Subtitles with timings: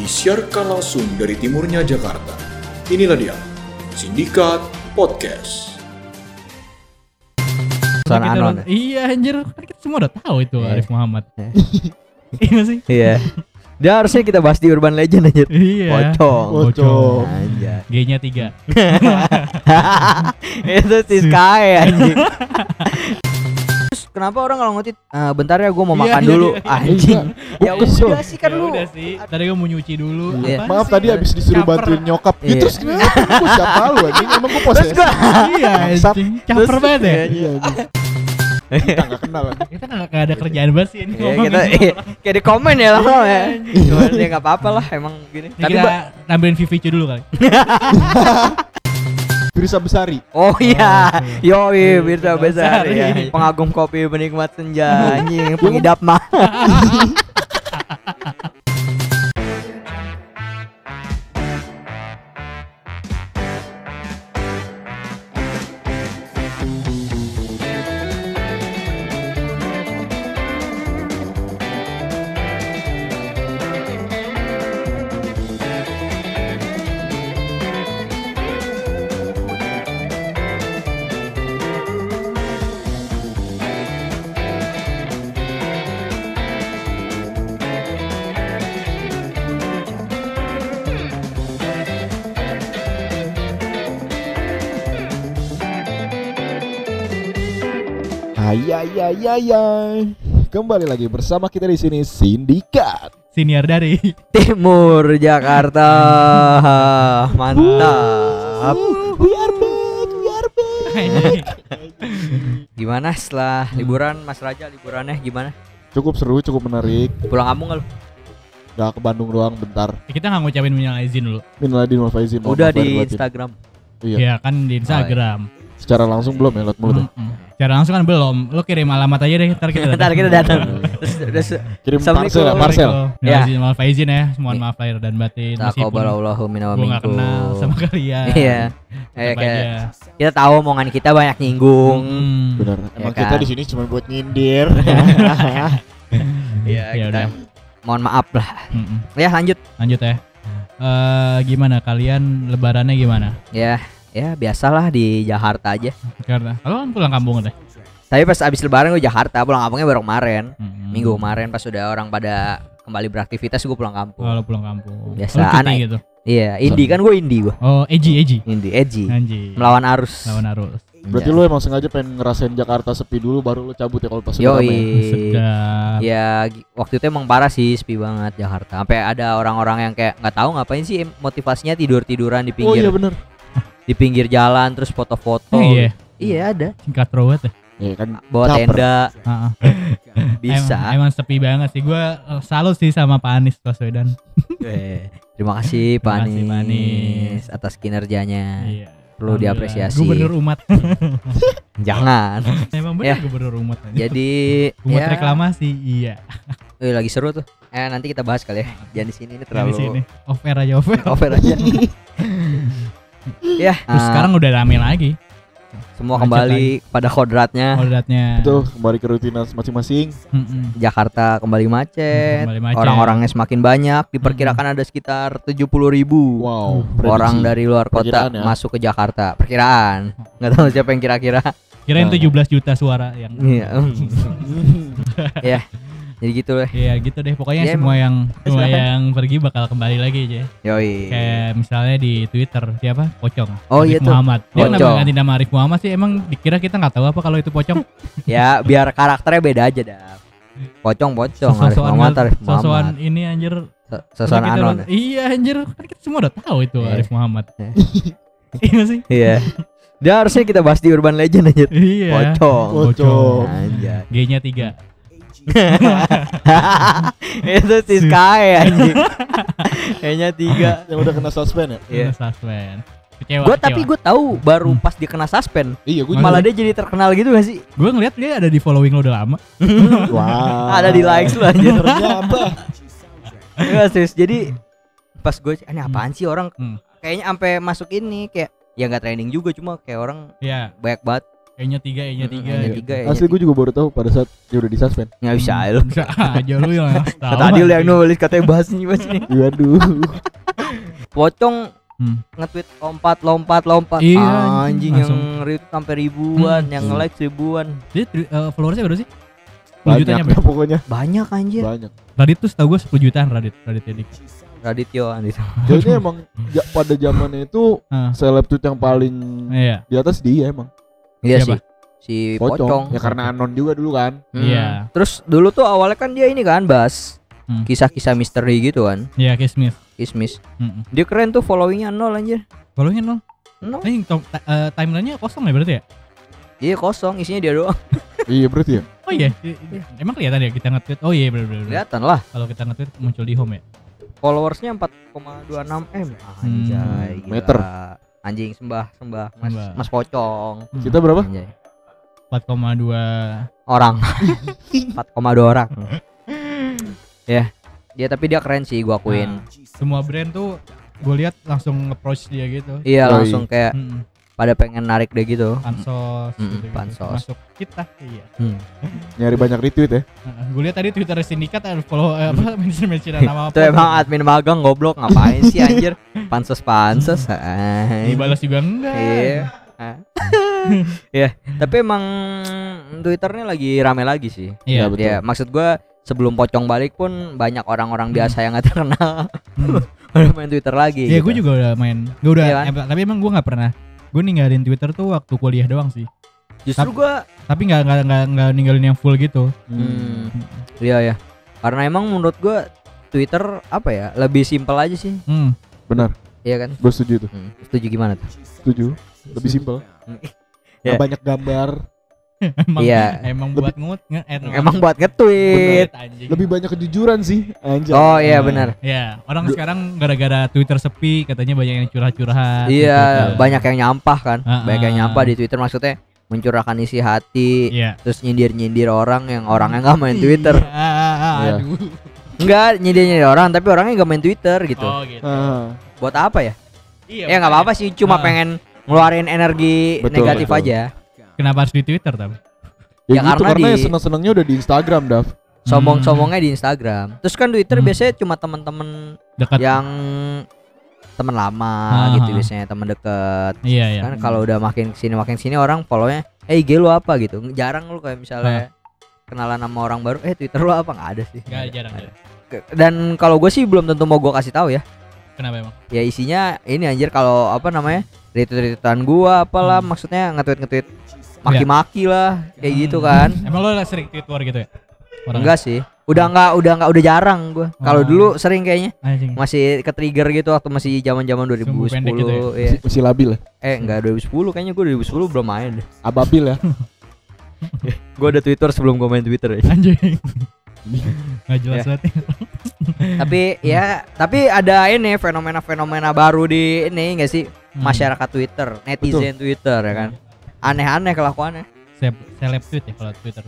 [0.00, 2.32] disiarkan langsung dari timurnya Jakarta.
[2.88, 3.36] Inilah dia,
[3.92, 4.64] Sindikat
[4.96, 5.76] Podcast.
[8.08, 8.64] Son Kita Anon.
[8.64, 10.72] Iya anjir, kan kita semua udah tahu itu Iya.
[10.72, 11.24] Arif Muhammad.
[11.36, 12.78] Iya nggak sih?
[12.88, 13.14] Iya.
[13.80, 15.44] Dia harusnya kita bahas di Urban Legend aja.
[15.46, 16.16] Iya.
[16.16, 16.48] Pocong.
[16.72, 17.24] Pocong.
[17.28, 17.80] Anjay.
[17.92, 18.56] G-nya tiga.
[20.80, 22.16] Itu si Sky anjing.
[24.20, 26.76] Kenapa orang kalau ngotit "Eh, bentar ya gue mau Iya, makan iya, dulu iya.
[26.76, 27.24] anjing.
[27.64, 28.68] Ya udah sih kan Ya lu.
[28.68, 29.16] udah sih.
[29.16, 30.26] Tadi gue mau nyuci dulu.
[30.44, 30.68] Iya.
[30.68, 30.92] Maaf sih?
[30.92, 31.72] tadi abis disuruh Caper.
[31.80, 33.00] bantuin nyokap gitu terus gimana?
[33.40, 34.28] Gue siapa lu anjing?
[34.28, 34.96] Emang gue posesif?
[35.56, 36.30] Iya anjing.
[36.44, 37.16] Caper banget ya.
[37.32, 37.50] Iya.
[38.70, 39.44] Kita gak kenal.
[39.66, 41.12] Kita nggak nggak ada kerjaan banget sih ini.
[41.16, 43.42] Iya ngomongin kita iya, kayak di komen ya lah ya.
[43.88, 45.48] Cuman ya enggak apa-apa lah emang gini.
[45.48, 45.90] Ini Tapi kita
[46.28, 47.22] nambahin VVC dulu kali.
[49.50, 50.22] Firsa Besari.
[50.30, 53.06] Oh iya, Oh, yoi Birsa besar Besar, ya.
[53.12, 53.28] iya.
[53.34, 56.22] Pengagum kopi penikmat senja anjing, pengidap mah.
[98.80, 100.16] Hai hai hai.
[100.48, 103.12] Kembali lagi bersama kita di sini Sindikat.
[103.28, 104.00] Senior dari.
[104.32, 105.84] Timur Jakarta.
[107.36, 108.76] Mantap.
[109.20, 111.44] We are back, we are back.
[112.80, 115.52] Gimana setelah liburan Mas Raja liburannya gimana?
[115.92, 117.12] Cukup seru, cukup menarik.
[117.28, 117.86] Pulang kampung nggak lu?
[118.80, 119.92] Gak ke Bandung doang bentar.
[120.08, 121.44] kita nggak ngucapin minal izin dulu.
[121.60, 122.40] Minal wal faizin.
[122.40, 122.96] mohon Udah maaf di.
[122.96, 123.50] Instagram.
[124.00, 124.16] Iya.
[124.16, 125.59] Ya kan di Instagram.
[125.80, 127.06] Secara langsung belum ya lewat mulut ya?
[127.56, 128.36] Secara langsung kan belum.
[128.52, 130.60] Lu kirim alamat aja deh, ntar kita Ntar kita datang.
[131.84, 132.36] Kirim Assalamualaikum.
[132.36, 132.90] parcel ya, parcel.
[133.20, 133.30] Ya.
[133.30, 133.38] Ya.
[133.42, 134.22] Izin maaf faizin ya.
[134.36, 135.56] Mohon maaf lahir dan batin.
[135.56, 137.16] Taqabbalallahu minna wa gue nggak minkum.
[137.16, 138.26] kenal sama kalian.
[138.38, 138.60] Iya.
[139.12, 142.00] Kayak kita tahu omongan kita banyak nyinggung.
[142.04, 142.48] Hmm.
[142.60, 142.78] Benar.
[142.94, 143.20] Emang kan?
[143.24, 144.68] kita di sini cuma buat nyindir.
[146.64, 147.26] Iya, Ya kita udah.
[147.82, 148.48] mohon maaf lah.
[149.16, 149.56] Ya lanjut.
[149.76, 150.14] Lanjut ya.
[150.80, 153.36] Eh gimana kalian lebarannya gimana?
[153.52, 153.76] Ya,
[154.10, 155.90] ya biasalah di Jakarta aja.
[156.22, 157.54] Karena kalau kan pulang kampung deh.
[158.06, 160.44] Tapi pas abis lebaran gue Jakarta, pulang kampungnya baru kemarin.
[160.54, 160.90] Mm-mm.
[160.90, 162.34] Minggu kemarin pas udah orang pada
[162.82, 164.26] kembali beraktivitas gue pulang kampung.
[164.26, 165.14] Kalau pulang kampung.
[165.14, 165.76] Biasa, Lu cuti aneh.
[165.80, 165.96] gitu.
[166.20, 167.54] Iya, indie kan gue indie gue.
[167.56, 168.42] Oh, Eji Eji.
[168.44, 169.06] Indie, edgy.
[169.06, 169.54] Anji.
[169.54, 170.26] Melawan arus.
[170.26, 170.82] Lawan arus.
[171.00, 174.36] Berarti lu emang sengaja pengen ngerasain Jakarta sepi dulu baru lu cabut ya kalau pas.
[174.36, 175.98] Sedap.
[176.00, 178.82] Ya gi- waktu itu emang parah sih sepi banget Jakarta.
[178.82, 182.84] Sampai ada orang-orang yang kayak nggak tahu ngapain sih motivasinya tidur tiduran di Oh pinggir
[182.84, 183.12] iya bener.
[183.90, 185.58] Di pinggir jalan terus foto-foto.
[185.58, 185.88] Eh, iya.
[186.20, 186.68] Iya ada.
[186.86, 187.52] Singkat banget ya.
[187.80, 188.60] Iya kan Bawa caper.
[188.70, 189.50] tenda Heeh.
[190.44, 190.76] bisa.
[190.78, 191.82] Emang, emang sepi banget sih.
[191.82, 194.14] Gua eh, salut sih sama Pak Anies Baswedan.
[195.34, 198.46] Terima kasih Pak Terima kasih, Pak Anies atas kinerjanya.
[198.68, 198.88] Iya.
[199.18, 199.98] Perlu diapresiasi.
[200.00, 200.62] Gubernur umat.
[201.88, 202.40] Jangan.
[202.70, 203.16] Emang Ya.
[203.16, 203.76] bener gubernur umat.
[203.90, 204.30] Jadi
[204.86, 205.68] umat ya, reklamasi.
[205.82, 206.14] Iya.
[206.78, 207.44] eh, lagi seru tuh.
[207.68, 208.68] Eh nanti kita bahas kali ya.
[208.94, 210.00] Jangan di sini ini Di terlalu sini.
[210.30, 211.02] Off air aja off air.
[211.04, 211.56] over aja.
[213.58, 215.12] Ya, Terus ah, sekarang udah rame lagi
[215.94, 217.76] semua macet kembali pada kodratnya.
[217.76, 218.40] kodratnya.
[218.40, 220.08] Betul, kembali ke rutinitas masing-masing.
[220.74, 222.48] Jakarta kembali macet.
[222.48, 222.80] Kembali macet.
[222.80, 224.04] Orang-orangnya semakin banyak.
[224.08, 225.60] Diperkirakan ada sekitar 70
[225.92, 227.46] ribu Wow, orang prediksi.
[227.46, 228.42] dari luar kota Perkiraan ya.
[228.42, 229.36] masuk ke Jakarta.
[229.36, 230.16] Perkiraan.
[230.40, 231.40] Nggak tahu siapa yang kira-kira.
[231.84, 232.16] Kirain Nah.
[232.16, 233.68] 17 juta suara yang Iya.
[235.52, 235.60] ya.
[236.20, 236.68] Jadi gitu lah.
[236.68, 240.42] Iya gitu deh pokoknya Ya, semua yang semua yang pergi bakal kembali lagi aja.
[240.62, 241.08] Yoi.
[241.08, 243.08] Kayak misalnya di Twitter siapa?
[243.16, 243.50] Pocong.
[243.66, 244.12] Oh, Arif iya tuh.
[244.12, 244.40] Muhammad.
[244.46, 244.96] Dia kenapa Pocong.
[245.00, 245.90] ganti nama Arif Muhammad sih?
[245.90, 247.80] Emang dikira kita nggak tahu apa kalau itu pocong?
[248.28, 249.98] Ya biar karakternya beda aja dah.
[250.78, 252.60] Pocong-pocong Arif Sosokan Muhammad Arif sosokan
[252.92, 252.94] Muhammad.
[253.00, 253.54] ini anjir.
[253.86, 254.76] So- Sosokan anon.
[254.76, 256.92] udah- Iya anjir, kan kita semua udah tahu itu Iya.
[256.94, 257.44] Arif Muhammad.
[257.54, 257.70] Iya.
[258.60, 259.00] Iya sih?
[259.06, 259.34] Iya.
[259.98, 261.64] Dia harusnya kita bahas di Urban Legend aja.
[261.66, 262.12] Iya.
[262.34, 262.68] Pocong.
[262.92, 263.44] Pocong.
[263.46, 264.02] Anjay.
[264.06, 264.89] G-nya 3.
[267.56, 268.94] Itu si Sky anjing.
[269.98, 270.70] Kayaknya tiga.
[270.86, 271.78] Yang udah kena suspend ya?
[271.88, 272.06] Iya.
[272.12, 272.78] Suspend.
[273.20, 273.44] Kecewa.
[273.44, 274.78] Gue tapi gue tahu baru Hmm.
[274.78, 275.74] pas dia kena suspend.
[275.84, 277.58] Iya, gue Masa Malah dia jadi terkenal gitu gak sih?
[277.60, 279.36] gue ngeliat dia ada di following lo udah lama.
[280.14, 280.74] Wah.
[280.74, 281.60] Ada di likes lu aja.
[281.60, 282.40] Ternyata.
[283.60, 284.12] Iya serius.
[284.12, 284.50] Jadi
[285.20, 286.76] pas gue ini apaan sih orang Hmm.
[286.98, 290.70] kayaknya sampai masuk ini kayak ya nggak training juga cuma kayak orang Iya.
[290.74, 291.24] banyak banget
[291.60, 292.50] E-nya tiga, E-nya tiga.
[292.50, 292.78] E-nya gitu.
[292.80, 295.08] tiga, E-nya Asli gue juga baru tahu pada saat dia udah disuspend.
[295.14, 295.80] Nggak bisa lu.
[295.84, 297.36] Bisa aja lu yang tahu.
[297.36, 299.22] Tadi lu yang nulis katanya bahas nih bahas nih.
[299.38, 299.80] Waduh.
[301.10, 301.56] Pocong
[302.00, 302.24] Hmm.
[302.32, 304.92] nge-tweet lompat lompat lompat Iya, anjing, anjing.
[304.96, 305.44] yang Langsung.
[305.44, 306.72] retweet sampai ribuan Hmm.
[306.72, 309.08] yang like ribuan Dia tri- eh, followersnya berapa sih?
[309.76, 310.32] 10 juta Banyak nyampe.
[310.32, 310.78] dah pokoknya.
[310.82, 311.92] banyak anjir Banyak.
[312.16, 314.08] Radit tuh setahu gue 10 jutaan Radit, Radit Edik.
[314.60, 316.16] Radityo gitu Jadi emang
[316.48, 318.12] ja- pada zamannya itu Ah.
[318.12, 319.12] seleb tweet yang paling
[319.50, 319.84] Iya.
[319.84, 320.72] di atas dia emang.
[321.22, 321.54] Iya Siapa?
[321.54, 321.58] sih
[322.00, 322.56] si Pocong.
[322.58, 324.24] pocong, Ya karena anon juga dulu kan.
[324.30, 324.40] Hmm.
[324.40, 324.66] Iya.
[324.90, 327.62] terus dulu tuh awalnya kan dia ini kan bahas Hmm.
[327.62, 329.74] kisah-kisah misteri gitu kan Iya, Case Smith.
[329.92, 330.86] kismis Mm-mm.
[330.86, 333.18] dia keren tuh followingnya nol anjir Followingnya nol
[333.82, 335.82] Ini to- ta- eh, timelinenya kosong ya berarti ya?
[336.58, 337.76] iya kosong isinya dia doang
[338.30, 338.82] iya berarti ya.
[339.02, 341.00] Oh iya, i- i- emang kelihatan ya kita nge-tweet.
[341.02, 341.64] Oh iya benar benar.
[341.66, 343.62] kelihatan lah Kalau kita nge-tweet muncul di home ya.
[344.16, 346.08] followersnya 4,26 m
[346.38, 347.28] anjay gila.
[347.28, 347.56] meter.
[348.20, 349.70] Anjing sembah sembah mas Sembah.
[349.74, 350.82] mas pocong Hmm.
[350.82, 351.22] Kita berapa?
[351.22, 351.48] anjay
[352.28, 352.94] 4,2
[353.66, 353.96] orang
[354.94, 355.00] 4,2
[355.42, 355.68] orang
[357.26, 357.50] ya
[357.90, 360.60] dia tapi dia keren sih gua akuin Nah, semua brand tuh
[361.00, 362.78] gue lihat langsung approach dia gitu.
[362.82, 364.04] iya langsung kayak Mm-mm.
[364.40, 366.72] Pada pengen narik deh gitu Pansos, Mm-mm, gitu-gitu.
[366.72, 367.12] pansos.
[367.12, 368.24] Masuk kita, iya.
[368.34, 368.56] Hmm.
[369.14, 370.02] Nyari banyak retweet ya.
[370.48, 373.52] gue lihat tadi Twitter sindikat ada follow eh, apa mention mention nama apa.
[373.52, 375.92] itu emang admin magang goblok ngapain sih anjir
[376.26, 377.28] pansos pansos
[378.08, 378.96] dibalas juga enggak.
[378.96, 379.44] iya
[381.10, 382.02] ya tapi emang
[382.98, 385.04] twitternya lagi rame lagi sih Iya, betul.
[385.04, 389.84] ya maksud gua sebelum pocong balik pun banyak orang-orang biasa yang gak terkenal Hmm.
[390.16, 391.26] udah main twitter lagi Iya, gitu.
[391.28, 392.08] gue juga udah main.
[392.18, 392.88] Gue udah, Iya kan?
[392.88, 393.70] tapi emang gue nggak pernah.
[394.10, 396.06] Gue ninggalin Twitter tuh waktu kuliah doang sih.
[396.60, 399.48] justru gua Tapi nggak nggak nggak nggak ninggalin yang full gitu.
[399.64, 400.28] hmm,
[400.76, 401.14] iya ya
[401.58, 402.68] karena emang menurut gua
[403.08, 405.56] twitter apa ya lebih simpel aja sih Hmm.
[405.86, 406.12] Benar.
[406.40, 407.30] iya kan Gue setuju tuh.
[407.30, 407.64] hmm.
[407.64, 408.28] setuju gimana tuh
[408.60, 408.86] Setuju.
[409.30, 409.76] Lebih simpel.
[409.80, 410.16] Ya.
[410.82, 411.68] Nggak banyak gambar.
[412.64, 413.04] emang Iya.
[413.22, 416.28] emang buat ngut nge eh, emang buat nge-tweet anjing.
[416.28, 417.52] Lebih banyak kejujuran sih.
[417.60, 417.92] Anjay.
[417.92, 422.66] oh iya Nah, benar Ya, orang Du- sekarang gara-gara Twitter sepi katanya banyak yang curhat-curhat.
[422.66, 423.36] Iya, gitu.
[423.36, 424.38] banyak yang nyampah kan.
[424.42, 424.98] Ah, banyak yang ah.
[425.04, 425.94] nyampah di Twitter maksudnya
[426.30, 427.98] mencurahkan isi hati, Iya.
[427.98, 430.56] terus nyindir-nyindir orang yang orangnya nggak main Twitter.
[430.56, 431.58] Iya.
[431.58, 431.76] Aduh.
[432.38, 434.86] Enggak, nyindir-nyindir orang tapi orangnya nggak main Twitter gitu.
[434.86, 435.20] Oh, gitu.
[435.20, 436.54] Ah, Buat apa ya?
[437.04, 437.26] Iya.
[437.26, 438.22] ya nggak apa-apa sih, cuma Ah.
[438.22, 440.60] pengen ngeluarin energi Betul, negatif betul.
[440.62, 440.80] aja.
[441.40, 442.36] Kenapa harus di Twitter tapi?
[443.08, 445.26] ya, Ya, gitu, karena karena, di- ya seneng-senengnya udah di Instagram, Dav.
[445.62, 447.06] Sombong-sombongnya di Instagram.
[447.18, 447.86] Terus kan Twitter Hmm.
[447.86, 448.88] biasanya cuma temen-temen
[449.34, 449.58] Dekat.
[449.58, 449.84] yang
[451.14, 452.34] temen lama Ah, gitu ah.
[452.34, 453.54] biasanya temen deket.
[453.60, 454.00] Iya, iya.
[454.02, 457.44] Kan kalau udah makin ke sini makin sini orang follownya, eh IG lu apa gitu.
[457.52, 458.72] Jarang lu kayak misalnya
[459.26, 461.40] kenalan sama orang baru, eh Twitter lu apa nggak ada sih.
[461.42, 461.92] Enggak jarang.
[461.92, 462.10] Nggak ada.
[462.10, 462.48] jarang.
[462.48, 464.80] Ke- Dan kalau gue sih belum tentu mau gue kasih tahu ya.
[465.36, 465.74] Kenapa emang?
[465.88, 469.88] Ya isinya ini anjir kalau apa namanya retweet-retweetan gua apalah Hmm.
[469.88, 470.86] maksudnya nge-tweet nge-tweet
[471.40, 473.06] maki-maki lah kayak gitu Hmm.
[473.06, 473.28] kan.
[473.42, 474.68] Emang lo sering tweet war gitu ya?
[475.22, 475.78] Orang Enggak sih.
[476.04, 477.68] Udah enggak udah enggak udah jarang gua.
[477.76, 478.06] Kalau Oh.
[478.06, 479.30] dulu sering kayaknya Anjing.
[479.32, 482.34] masih ke trigger gitu waktu masih zaman-zaman 2010 Sumbu pendek gitu ya?
[482.34, 482.48] iya.
[482.50, 483.38] Masih, masih labil ya.
[483.60, 485.86] Eh enggak 2010 kayaknya gua 2010 belum main deh.
[486.00, 486.56] Ababil ya.
[488.16, 489.62] Gua ada Twitter sebelum gua main Twitter ya.
[489.66, 489.96] Anjing.
[491.44, 491.84] Enggak jelas Ya.
[491.86, 492.00] banget.
[492.00, 492.22] ya.
[493.18, 497.84] tapi ya tapi ada ini fenomena-fenomena baru di ini enggak sih Hmm.
[497.84, 500.10] masyarakat Twitter, netizen Twitter ya kan.
[500.60, 501.64] Aneh-aneh kelakuannya.
[501.96, 503.42] Seleb, seleb tweet ya kalau Twitter.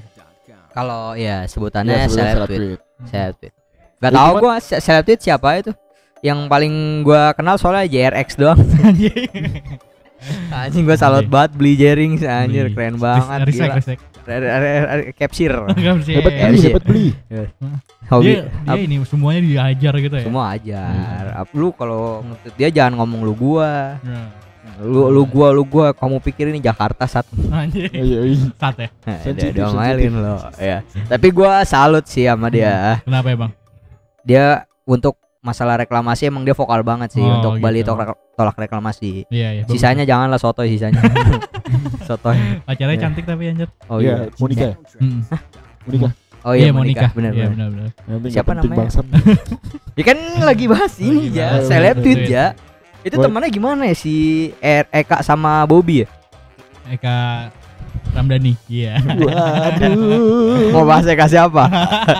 [0.72, 2.60] Kalau ya Iya, sebutannya sebenarnya seleb tweet.
[2.60, 2.80] tweet.
[3.06, 3.54] Seleb tweet.
[3.98, 5.72] Gak Ya, tau se- seleb tweet siapa itu.
[6.20, 8.56] Yang paling gua kenal soalnya JRX doang.
[10.54, 10.86] Anjing.
[10.86, 12.76] Gua salut banget beli jaring anjir Beli.
[12.78, 13.74] keren banget gila.
[15.18, 15.66] Capture.
[15.66, 16.62] Hebat Ya, beli, iya.
[16.70, 17.06] hebat beli.
[18.06, 18.32] Hobi.
[18.32, 20.22] Dia, dia ini semuanya diajar gitu ya.
[20.22, 21.24] Semua ajar.
[21.34, 22.22] Ap- Lu kalau
[22.54, 23.98] dia jangan ngomong lu gua.
[24.82, 27.22] Nah, Lu lu gua lu gua kamu pikir ini Jakarta sat.
[27.48, 27.86] Anjing.
[27.88, 28.46] Iya, iya.
[28.52, 28.88] Sat ya.
[28.98, 30.36] Dia Sensitif, diomelin lo.
[30.58, 30.82] Ya.
[31.06, 32.98] Tapi gua salut sih sama dia.
[33.00, 33.52] Kenapa ya, Bang?
[34.22, 34.44] Dia
[34.82, 37.90] untuk masalah reklamasi emang dia vokal banget sih Oh, untuk Bali gitu.
[37.90, 39.26] tolak, tolak reklamasi.
[39.26, 39.62] Iya, iya.
[39.62, 39.74] bagus.
[39.74, 41.02] Sisanya janganlah sotoy sisanya.
[42.08, 42.38] sotoy.
[42.62, 43.02] pacarnya Iya.
[43.02, 43.68] cantik tapi anjir.
[43.86, 44.38] Oh Iya, iya.
[44.38, 44.62] Monica.
[44.64, 44.74] ya?
[44.98, 45.20] Mm.
[45.82, 46.08] Monica.
[46.42, 47.06] Oh iya, Monica.
[47.10, 47.70] Bener Iya, bener.
[47.70, 48.30] benar benar.
[48.30, 48.86] Siapa namanya?
[49.98, 52.54] Ya kan lagi bahas ini ya, seleb tweet ya.
[53.02, 54.14] Itu Buat- temannya gimana ya si
[54.58, 56.08] Er- Eka sama Bobby ya?
[56.88, 57.16] Eka
[58.12, 58.52] Ramdhani.
[58.68, 59.00] Iya.
[59.00, 60.70] Waduh.
[60.70, 61.66] Mau bahas Eka siapa?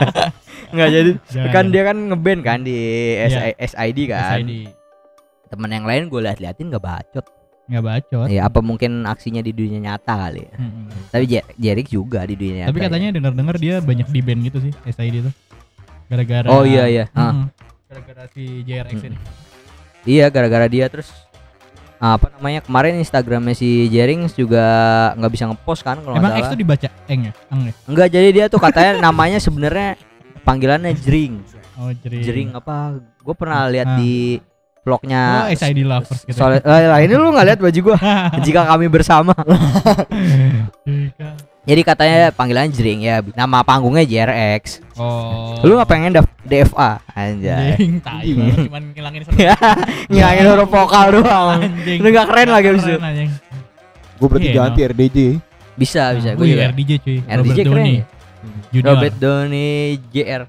[0.73, 1.11] Enggak jadi.
[1.29, 1.67] Jangan, kan jangan.
[1.69, 2.79] dia kan ngeband kan di.
[3.29, 4.41] SI, SID kan.
[4.41, 4.53] SID.
[5.53, 7.27] Temen yang lain gue liat-liatin gak bacot.
[7.69, 8.27] Nggak bacot.
[8.33, 10.57] Ya apa mungkin aksinya di dunia nyata kali ya.
[10.57, 10.89] Mm-mm.
[11.13, 12.69] Tapi Je- Jerik juga di dunia nyata.
[12.73, 15.31] Tapi katanya dengar-dengar dia banyak di band gitu sih SID itu.
[16.09, 17.05] Gara-gara Oh iya iya.
[17.13, 17.47] Ah.
[17.87, 19.17] Gara-gara si JRX ini.
[20.03, 21.09] Iya gara-gara dia terus
[21.97, 24.65] apa namanya kemarin Instagramnya si Jerings juga
[25.15, 27.33] nggak bisa ngepost kan kalau Emang X tuh dibaca eng ya?
[27.49, 27.73] Eng ya?
[27.87, 29.95] enggak jadi dia tuh katanya namanya sebenarnya
[30.43, 31.39] panggilannya Jering
[31.73, 32.21] Oh, jering.
[32.21, 33.97] Jering apa gue pernah lihat Ah.
[33.97, 34.43] di
[34.83, 36.35] Oh, vlognya SID lovers gitu.
[36.35, 37.99] soal eh, lah ini lu nggak lihat baju gua
[38.47, 39.31] jika kami bersama
[40.83, 41.29] Jika.
[41.63, 45.55] jadi katanya panggilannya Jering ya nama panggungnya JRX Oh.
[45.63, 48.29] lu nggak pengen daf- DFA anjay Jeng, tai
[48.61, 49.39] cuman ngilangin satu.
[50.11, 51.99] ngilangin huruf vokal doang Anjing.
[51.99, 52.99] Lu nggak keren lagi abis itu.
[54.19, 55.19] Gue berarti Iya, ganti RDJ.
[55.73, 57.19] bisa bisa gue iya, juga RDJ cuy.
[57.23, 58.05] RDJ Robert keren ya?
[58.69, 58.87] Junior.
[58.91, 59.71] Robert Downey
[60.09, 60.43] JR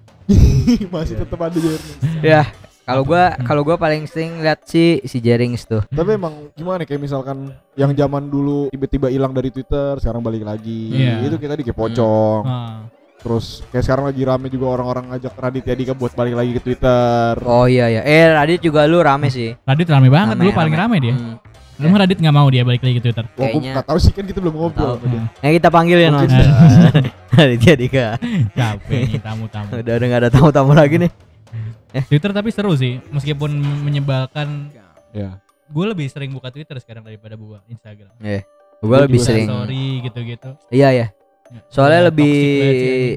[0.89, 1.93] Masih tetap ada Jeremy.
[2.19, 2.41] ya
[2.83, 6.99] kalau gua kalau gua paling sering lihat si si Jerings tuh Tapi emang gimana kayak
[6.99, 10.91] misalkan yang zaman dulu tiba-tiba hilang dari Twitter, sekarang balik lagi.
[10.91, 11.23] Iya.
[11.23, 12.43] Itu kita di kayak pocong.
[12.43, 12.85] Ah.
[13.17, 17.39] Terus kayak sekarang lagi rame juga orang-orang ngajak Raditya Dika buat balik lagi ke Twitter.
[17.39, 20.75] oh iya ya eh Radit juga lu rame sih Radit rame banget Rame, dulu paling
[20.75, 21.15] rame dia.
[21.15, 21.39] Hmm.
[21.79, 23.23] Lu mah Radit nggak mau dia balik lagi ke Twitter.
[23.23, 25.21] Wah, gue kayaknya- nggak tahu sih kan kita belum ngobrol sama dia.
[25.39, 26.09] Nah kita panggil ya.
[26.11, 26.35] Mas
[27.39, 28.07] Raditya Dika
[28.53, 29.69] Capek nih tamu-tamu.
[29.79, 31.11] Udah udah gak ada tamu-tamu lagi nih
[32.01, 34.73] Twitter tapi seru sih, meskipun menyebalkan.
[35.11, 35.37] Ya.
[35.67, 38.09] Gue lebih sering buka Twitter sekarang daripada buka Instagram.
[38.17, 38.41] Gue
[38.83, 40.49] Gua lebih sering Story gitu-gitu.
[40.67, 41.07] Iya ya
[41.45, 42.35] Ya, Soalnya udah lebih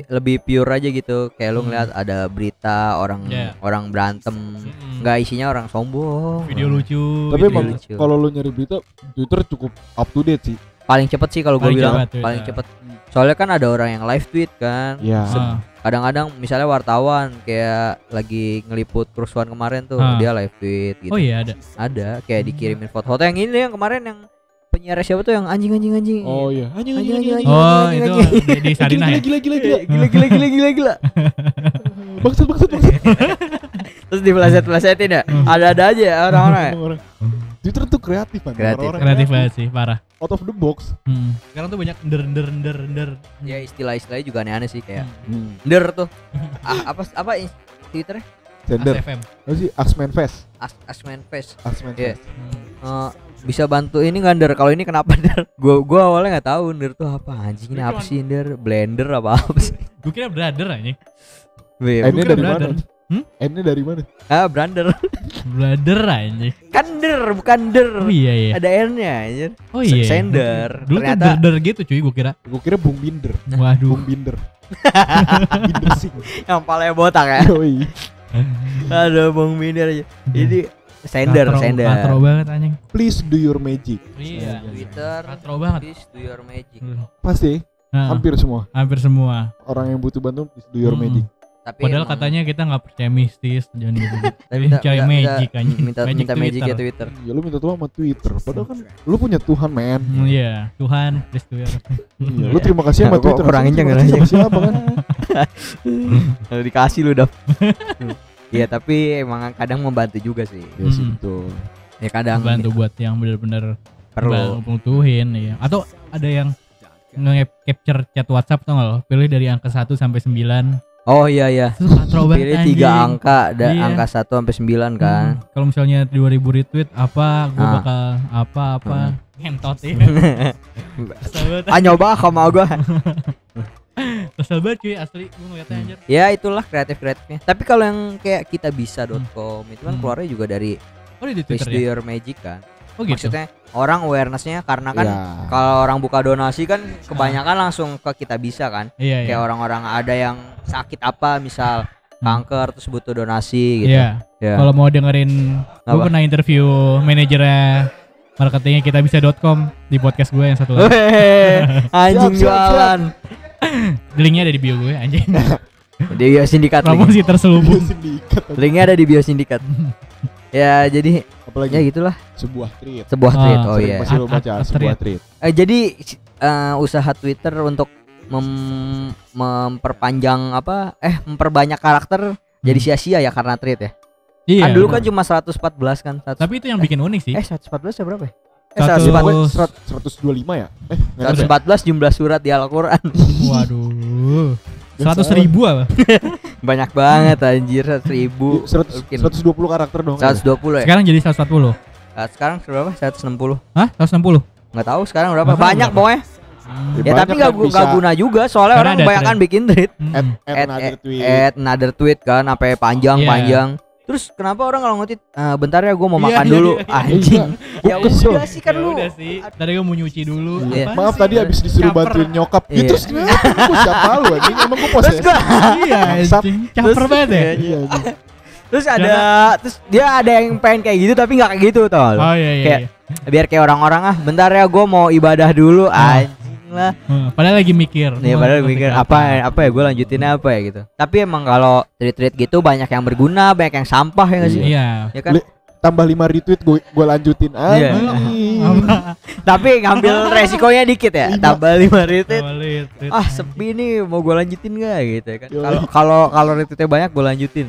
[0.05, 1.67] lebih pure aja gitu Kayak lu Hmm.
[1.67, 3.55] ngeliat ada berita orang Iya.
[3.59, 5.01] orang berantem Mm-mm.
[5.01, 7.33] Nggak isinya orang sombong Video lucu.
[7.33, 7.93] Tapi gitu lucu.
[7.97, 8.77] kalau lu nyari berita
[9.11, 10.57] Twitter cukup up to date sih.
[10.85, 12.21] Paling cepet sih kalau gue bilang cepet.
[12.21, 12.67] Paling cepet
[13.17, 15.25] Soalnya kan ada orang yang live tweet kan Iya.
[15.25, 20.21] Ah, Kadang-kadang misalnya wartawan Kayak lagi ngeliput kerusuhan kemarin tuh Ah.
[20.21, 21.57] Dia live tweet gitu Oh iya ada.
[21.75, 24.19] Ada kayak dikirimin foto-foto yang ini yang kemarin yang
[24.69, 26.21] penyiar siapa tuh yang anjing anjing anjing.
[26.23, 26.69] Oh iya.
[26.71, 27.49] Anjing Anjing, anjing anjing, anjing.
[27.49, 28.45] Oh anjing, itu anjing.
[28.45, 29.19] di, di Sarinah ya.
[29.19, 29.79] Gila gila gila gila.
[29.89, 30.95] Gila gila gila gila gila.
[32.21, 33.01] Bangsat bangsat bangsat.
[34.07, 35.23] Terus di pleset-plesetin ya.
[35.49, 37.01] Ada-ada aja ya orang-orang.
[37.67, 38.55] Twitter tuh kreatif kan.
[38.55, 38.79] Kreatif.
[38.79, 39.99] Orang-orang Kreatif banget sih, parah.
[40.17, 40.95] Out of the box.
[41.03, 41.35] Hmm.
[41.51, 43.11] Sekarang tuh banyak nder nder nder nder.
[43.43, 45.59] Ya istilah-istilahnya juga aneh-aneh sih kayak Hmm.
[45.67, 46.07] der tuh.
[46.63, 47.33] Ah, apa apa
[47.91, 48.23] Twitternya?
[48.67, 48.95] Sender.
[48.99, 49.19] ASFM.
[49.19, 49.69] Apa sih?
[49.75, 50.37] Axman Fest.
[50.59, 51.59] As Asman Face.
[51.63, 52.15] Axman Iya.
[52.15, 52.23] Fest.
[52.23, 52.31] Eh,
[52.83, 53.11] Hmm.
[53.43, 54.53] bisa bantu ini nggak der?
[54.55, 55.47] Kalau ini kenapa der?
[55.63, 58.55] Gua gua awalnya nggak tahu der tuh apa anjing ini apa sih der?
[58.55, 59.75] Blender apa apa sih?
[60.03, 60.95] Gue kira brother aja.
[61.79, 62.67] Weh, N-nya kira dari mana?
[63.07, 63.23] Hmm?
[63.39, 64.03] N-nya dari mana?
[64.27, 64.91] Ah, brander.
[65.55, 66.51] Brother aja.
[66.69, 68.03] Kan der, bukan der.
[68.03, 68.53] Oh iya iya.
[68.59, 69.51] Ada N-nya anjir.
[69.71, 70.03] Oh iya.
[70.03, 70.83] Sender.
[70.83, 72.33] Dulu tuh Ternyata der der gitu cuy gue kira.
[72.43, 73.31] Gue kira Bung Binder.
[73.47, 73.95] Waduh.
[73.95, 74.35] Bung Binder.
[75.71, 76.11] Binder sing.
[76.43, 77.41] yang paling botak ya.
[77.47, 77.87] Yoi.
[78.91, 80.05] Aduh, Bung Minder aja.
[80.29, 80.67] Ini
[81.03, 81.87] sender, Katro- sender.
[81.87, 82.75] Katro banget anjing.
[82.91, 84.03] Please do your magic.
[84.19, 84.67] Iya.
[84.67, 85.81] Twitter, Katro banget.
[85.87, 86.83] please do your magic.
[87.23, 89.55] Pasti Nah, hampir semua hampir semua.
[89.65, 91.07] orang yang butuh bantuan please do your Hmm.
[91.07, 91.25] magic.
[91.67, 94.17] Tapi Padahal emang- katanya kita nggak percaya mistis, jangan gitu.
[94.47, 95.81] tapi minta, Cari minta- magic minta, anjing.
[95.83, 96.79] minta, minta magic ya Twitter.
[97.05, 97.27] Twitter.
[97.27, 98.33] Ya lu minta Tuhan sama Twitter.
[98.39, 99.99] Padahal kan lu punya Tuhan, men.
[100.01, 101.67] Hmm, Iya, Tuhan, please your.
[102.17, 103.43] Iya, lu terima kasih sama Twitter.
[103.43, 104.75] kurang Terima kenceng kasih kan sama siapa kan?
[106.47, 107.31] Kalau dikasih lu dap.
[108.47, 110.63] Iya, tapi emang kadang membantu juga sih.
[110.73, 111.19] Ya sih Hmm.
[111.19, 111.51] betul.
[111.97, 113.75] Ya kadang Bantu buat yang bener-bener
[114.13, 114.63] perlu.
[114.63, 115.59] butuhin ya.
[115.59, 116.55] Atau ada yang
[117.11, 118.97] nge-capture chat WhatsApp tau gak lo?
[119.03, 121.69] Pilih dari angka 1 sampai 9 Oh iya iya.
[121.73, 122.69] Itu katro banget Pilih anjing.
[122.75, 123.83] tiga angka, ada Iya.
[123.87, 125.25] angka 1 sampai 9 kan.
[125.33, 127.73] Hmm, Kalau misalnya 2000 retweet apa, gue Ah.
[127.77, 129.25] bakal apa-apa Hmm.
[129.37, 129.93] Ngentot ya
[131.69, 132.65] ah nyoba sama gua.
[134.37, 137.39] Kesel banget cuy asli Gue ngeliatnya anjir ya itulah kreatif kreatifnya.
[137.41, 139.21] Tapi kalau yang kayak kita bisa.com
[139.67, 140.01] itu kan Hmm.
[140.01, 140.75] keluarnya juga dari
[141.17, 141.81] Oh di Twitter ya?
[141.87, 142.61] your magic kan.
[142.97, 145.17] Oh gitu Maksudnya orang awarenessnya karena kan Ya.
[145.47, 148.89] kalau orang buka donasi kan kebanyakan langsung ke kita bisa kan.
[148.97, 151.85] Iya iya Kayak orang-orang ada yang sakit apa misal
[152.17, 152.41] Hmm.
[152.41, 153.93] kanker terus butuh donasi gitu.
[153.93, 154.57] Iya Ya.
[154.57, 156.65] Kalau mau dengerin Gue pernah interview
[157.01, 157.93] manajernya
[158.35, 160.93] Marketingnya kita bisa.com Di podcast gue yang satu lagi
[161.89, 163.01] anjing Siap, siap, jualan.
[164.15, 165.25] Linknya ada di bio gue anjing
[166.13, 166.85] Di bio sindikat.
[166.85, 168.45] Promosi terselubung Sindikat.
[168.53, 169.61] Linknya ada di bio sindikat.
[170.49, 173.05] ya jadi ya Apalagi gitulah sebuah tweet.
[173.07, 173.59] sebuah Ah, tweet.
[173.65, 173.97] Oh iya.
[173.99, 175.19] pasti lu baca sebuah tweet.
[175.19, 175.41] tweet.
[175.41, 175.79] Eh, jadi
[176.39, 177.89] eh, usaha Twitter untuk
[178.27, 183.91] mem- memperpanjang apa eh memperbanyak karakter jadi sia-sia ya karena tweet ya.
[184.45, 184.95] Iya kan dulu bener.
[184.95, 185.59] kan cuma 114
[186.03, 186.15] kan.
[186.21, 188.33] 100, Tapi itu yang bikin unik sih eh 114 ya berapa ya?
[188.73, 190.67] Eh, Satu- 104 Pokoknya Terus- serat- 125 ya?
[190.87, 191.39] Eh, nggak ada.
[191.65, 193.03] 114 jumlah surat di Al-Qur'an.
[193.49, 194.55] Waduh
[194.97, 195.13] Biasa.
[195.15, 195.85] Seratus ribu apa?
[196.67, 198.67] Banyak banget anjir 100 ribu.
[198.67, 199.19] Seratus- Mungkin.
[199.23, 200.19] 120 karakter dong.
[200.19, 200.43] 120
[200.77, 200.85] ya.
[200.85, 201.73] Sekarang jadi 140
[202.11, 202.91] Nah, sekarang berapa?
[202.93, 203.61] 160.
[203.71, 203.89] Hah?
[203.95, 204.41] 160?
[204.73, 205.47] Nggak tahu sekarang berapa.
[205.47, 206.01] Nggak tahu Banyak berapa.
[206.03, 206.21] pokoknya.
[206.67, 209.45] Ya, Ya tapi nggak kan bisa guna juga soalnya Karena orang kebanyakan thread.
[209.47, 209.91] bikin tweet.
[209.95, 210.11] Hmm.
[210.11, 211.23] Add, add Add, another tweet.
[211.23, 213.29] add another tweet kan sampai panjang Iya.
[213.29, 213.69] panjang.
[214.07, 216.81] Terus kenapa orang kalau ngetit "Eh, bentar ya gue mau Iya, makan iya, dulu iya,
[216.81, 216.95] iya.
[216.97, 217.47] anjing.
[217.83, 217.91] Iya.
[217.91, 217.95] ya
[218.31, 218.89] udah sih kan Ya lu.
[218.93, 219.35] udah sih.
[219.43, 220.55] Tadi gue mau nyuci dulu.
[220.69, 220.87] Iya.
[220.93, 221.21] Maaf sih?
[221.21, 221.99] tadi habis disuruh Caper.
[222.07, 222.63] bantuin nyokap.
[222.67, 222.77] Iya.
[222.77, 223.03] Ya terus?
[223.05, 223.23] Gue
[223.77, 224.57] siapa lu anjing?
[224.57, 225.25] Emang gue posesif.
[225.27, 226.57] Iya, anjing.
[226.71, 227.43] Caper banget ya.
[227.53, 228.05] Iya anjing.
[228.67, 229.15] terus ada
[229.57, 232.15] terus dia ada yang pengen kayak gitu tapi nggak kayak gitu tau.
[232.15, 232.65] Oh iya iya.
[232.65, 232.89] Kayak- iya.
[233.25, 236.35] Biar kayak orang-orang ah bentar ya gue mau ibadah dulu anjing
[236.69, 236.93] lah.
[237.07, 238.11] Hmm, padahal lagi mikir.
[238.19, 240.81] Nih Mau padahal topik mikir apa apa ya gue lanjutin apa ya gitu.
[240.93, 244.63] Tapi emang kalau treat-treat gitu banyak yang berguna, banyak yang sampah ya nggak sih?
[244.63, 244.89] Iya.
[245.13, 245.35] Ya kan?
[245.77, 247.91] Tambah 5 retweet gue gue lanjutin Iya.
[247.95, 248.59] anjing.
[248.59, 248.95] Apa?
[249.45, 251.29] Tapi ngambil resikonya dikit ya.
[251.31, 251.43] Lima.
[251.45, 252.45] Tambah 5 retweet.
[253.07, 255.49] Ah sepi nih mau gue lanjutin gak gitu ya kan?
[255.53, 255.61] Yo.
[255.63, 257.69] Kalau kalau kalau retweetnya banyak gue lanjutin.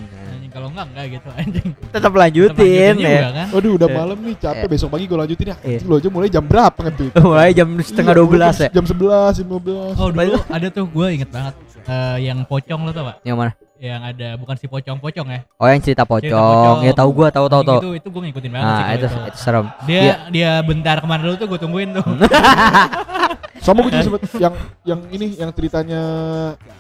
[0.58, 1.70] Kalau enggak enggak gitu anjing.
[1.88, 3.14] Tetap lanjutin Tetap ya.
[3.14, 3.48] juga kan.
[3.54, 3.96] Waduh udah Iya.
[3.96, 4.72] malam nih capek Iya.
[4.74, 5.56] besok pagi gue lanjutin ya.
[5.56, 7.14] Anjing, Lo aja mulai jam berapa nge-tweet?
[7.20, 8.70] Mulai jam setengah Iya, dua belas ya.
[8.70, 9.94] Jam 11, jam 12.
[9.96, 11.54] Oh dulu ada tuh gue inget banget
[11.86, 13.18] eh, yang pocong lo tau gak?
[13.22, 13.52] Yang mana?
[13.78, 15.40] Yang ada bukan si pocong-pocong ya.
[15.56, 16.34] Oh yang cerita pocong.
[16.34, 16.78] pocong.
[16.82, 17.78] Ya tahu gua tahu tahu tahu.
[17.78, 19.20] Itu itu gue ngikutin banget sih Nah kalau itu itu.
[19.22, 19.66] itu serem.
[19.86, 20.16] Dia Iya.
[20.34, 22.02] dia bentar ke mana dulu tuh gue tungguin tuh.
[23.68, 26.02] Sama gue juga sempet yang yang ini yang ceritanya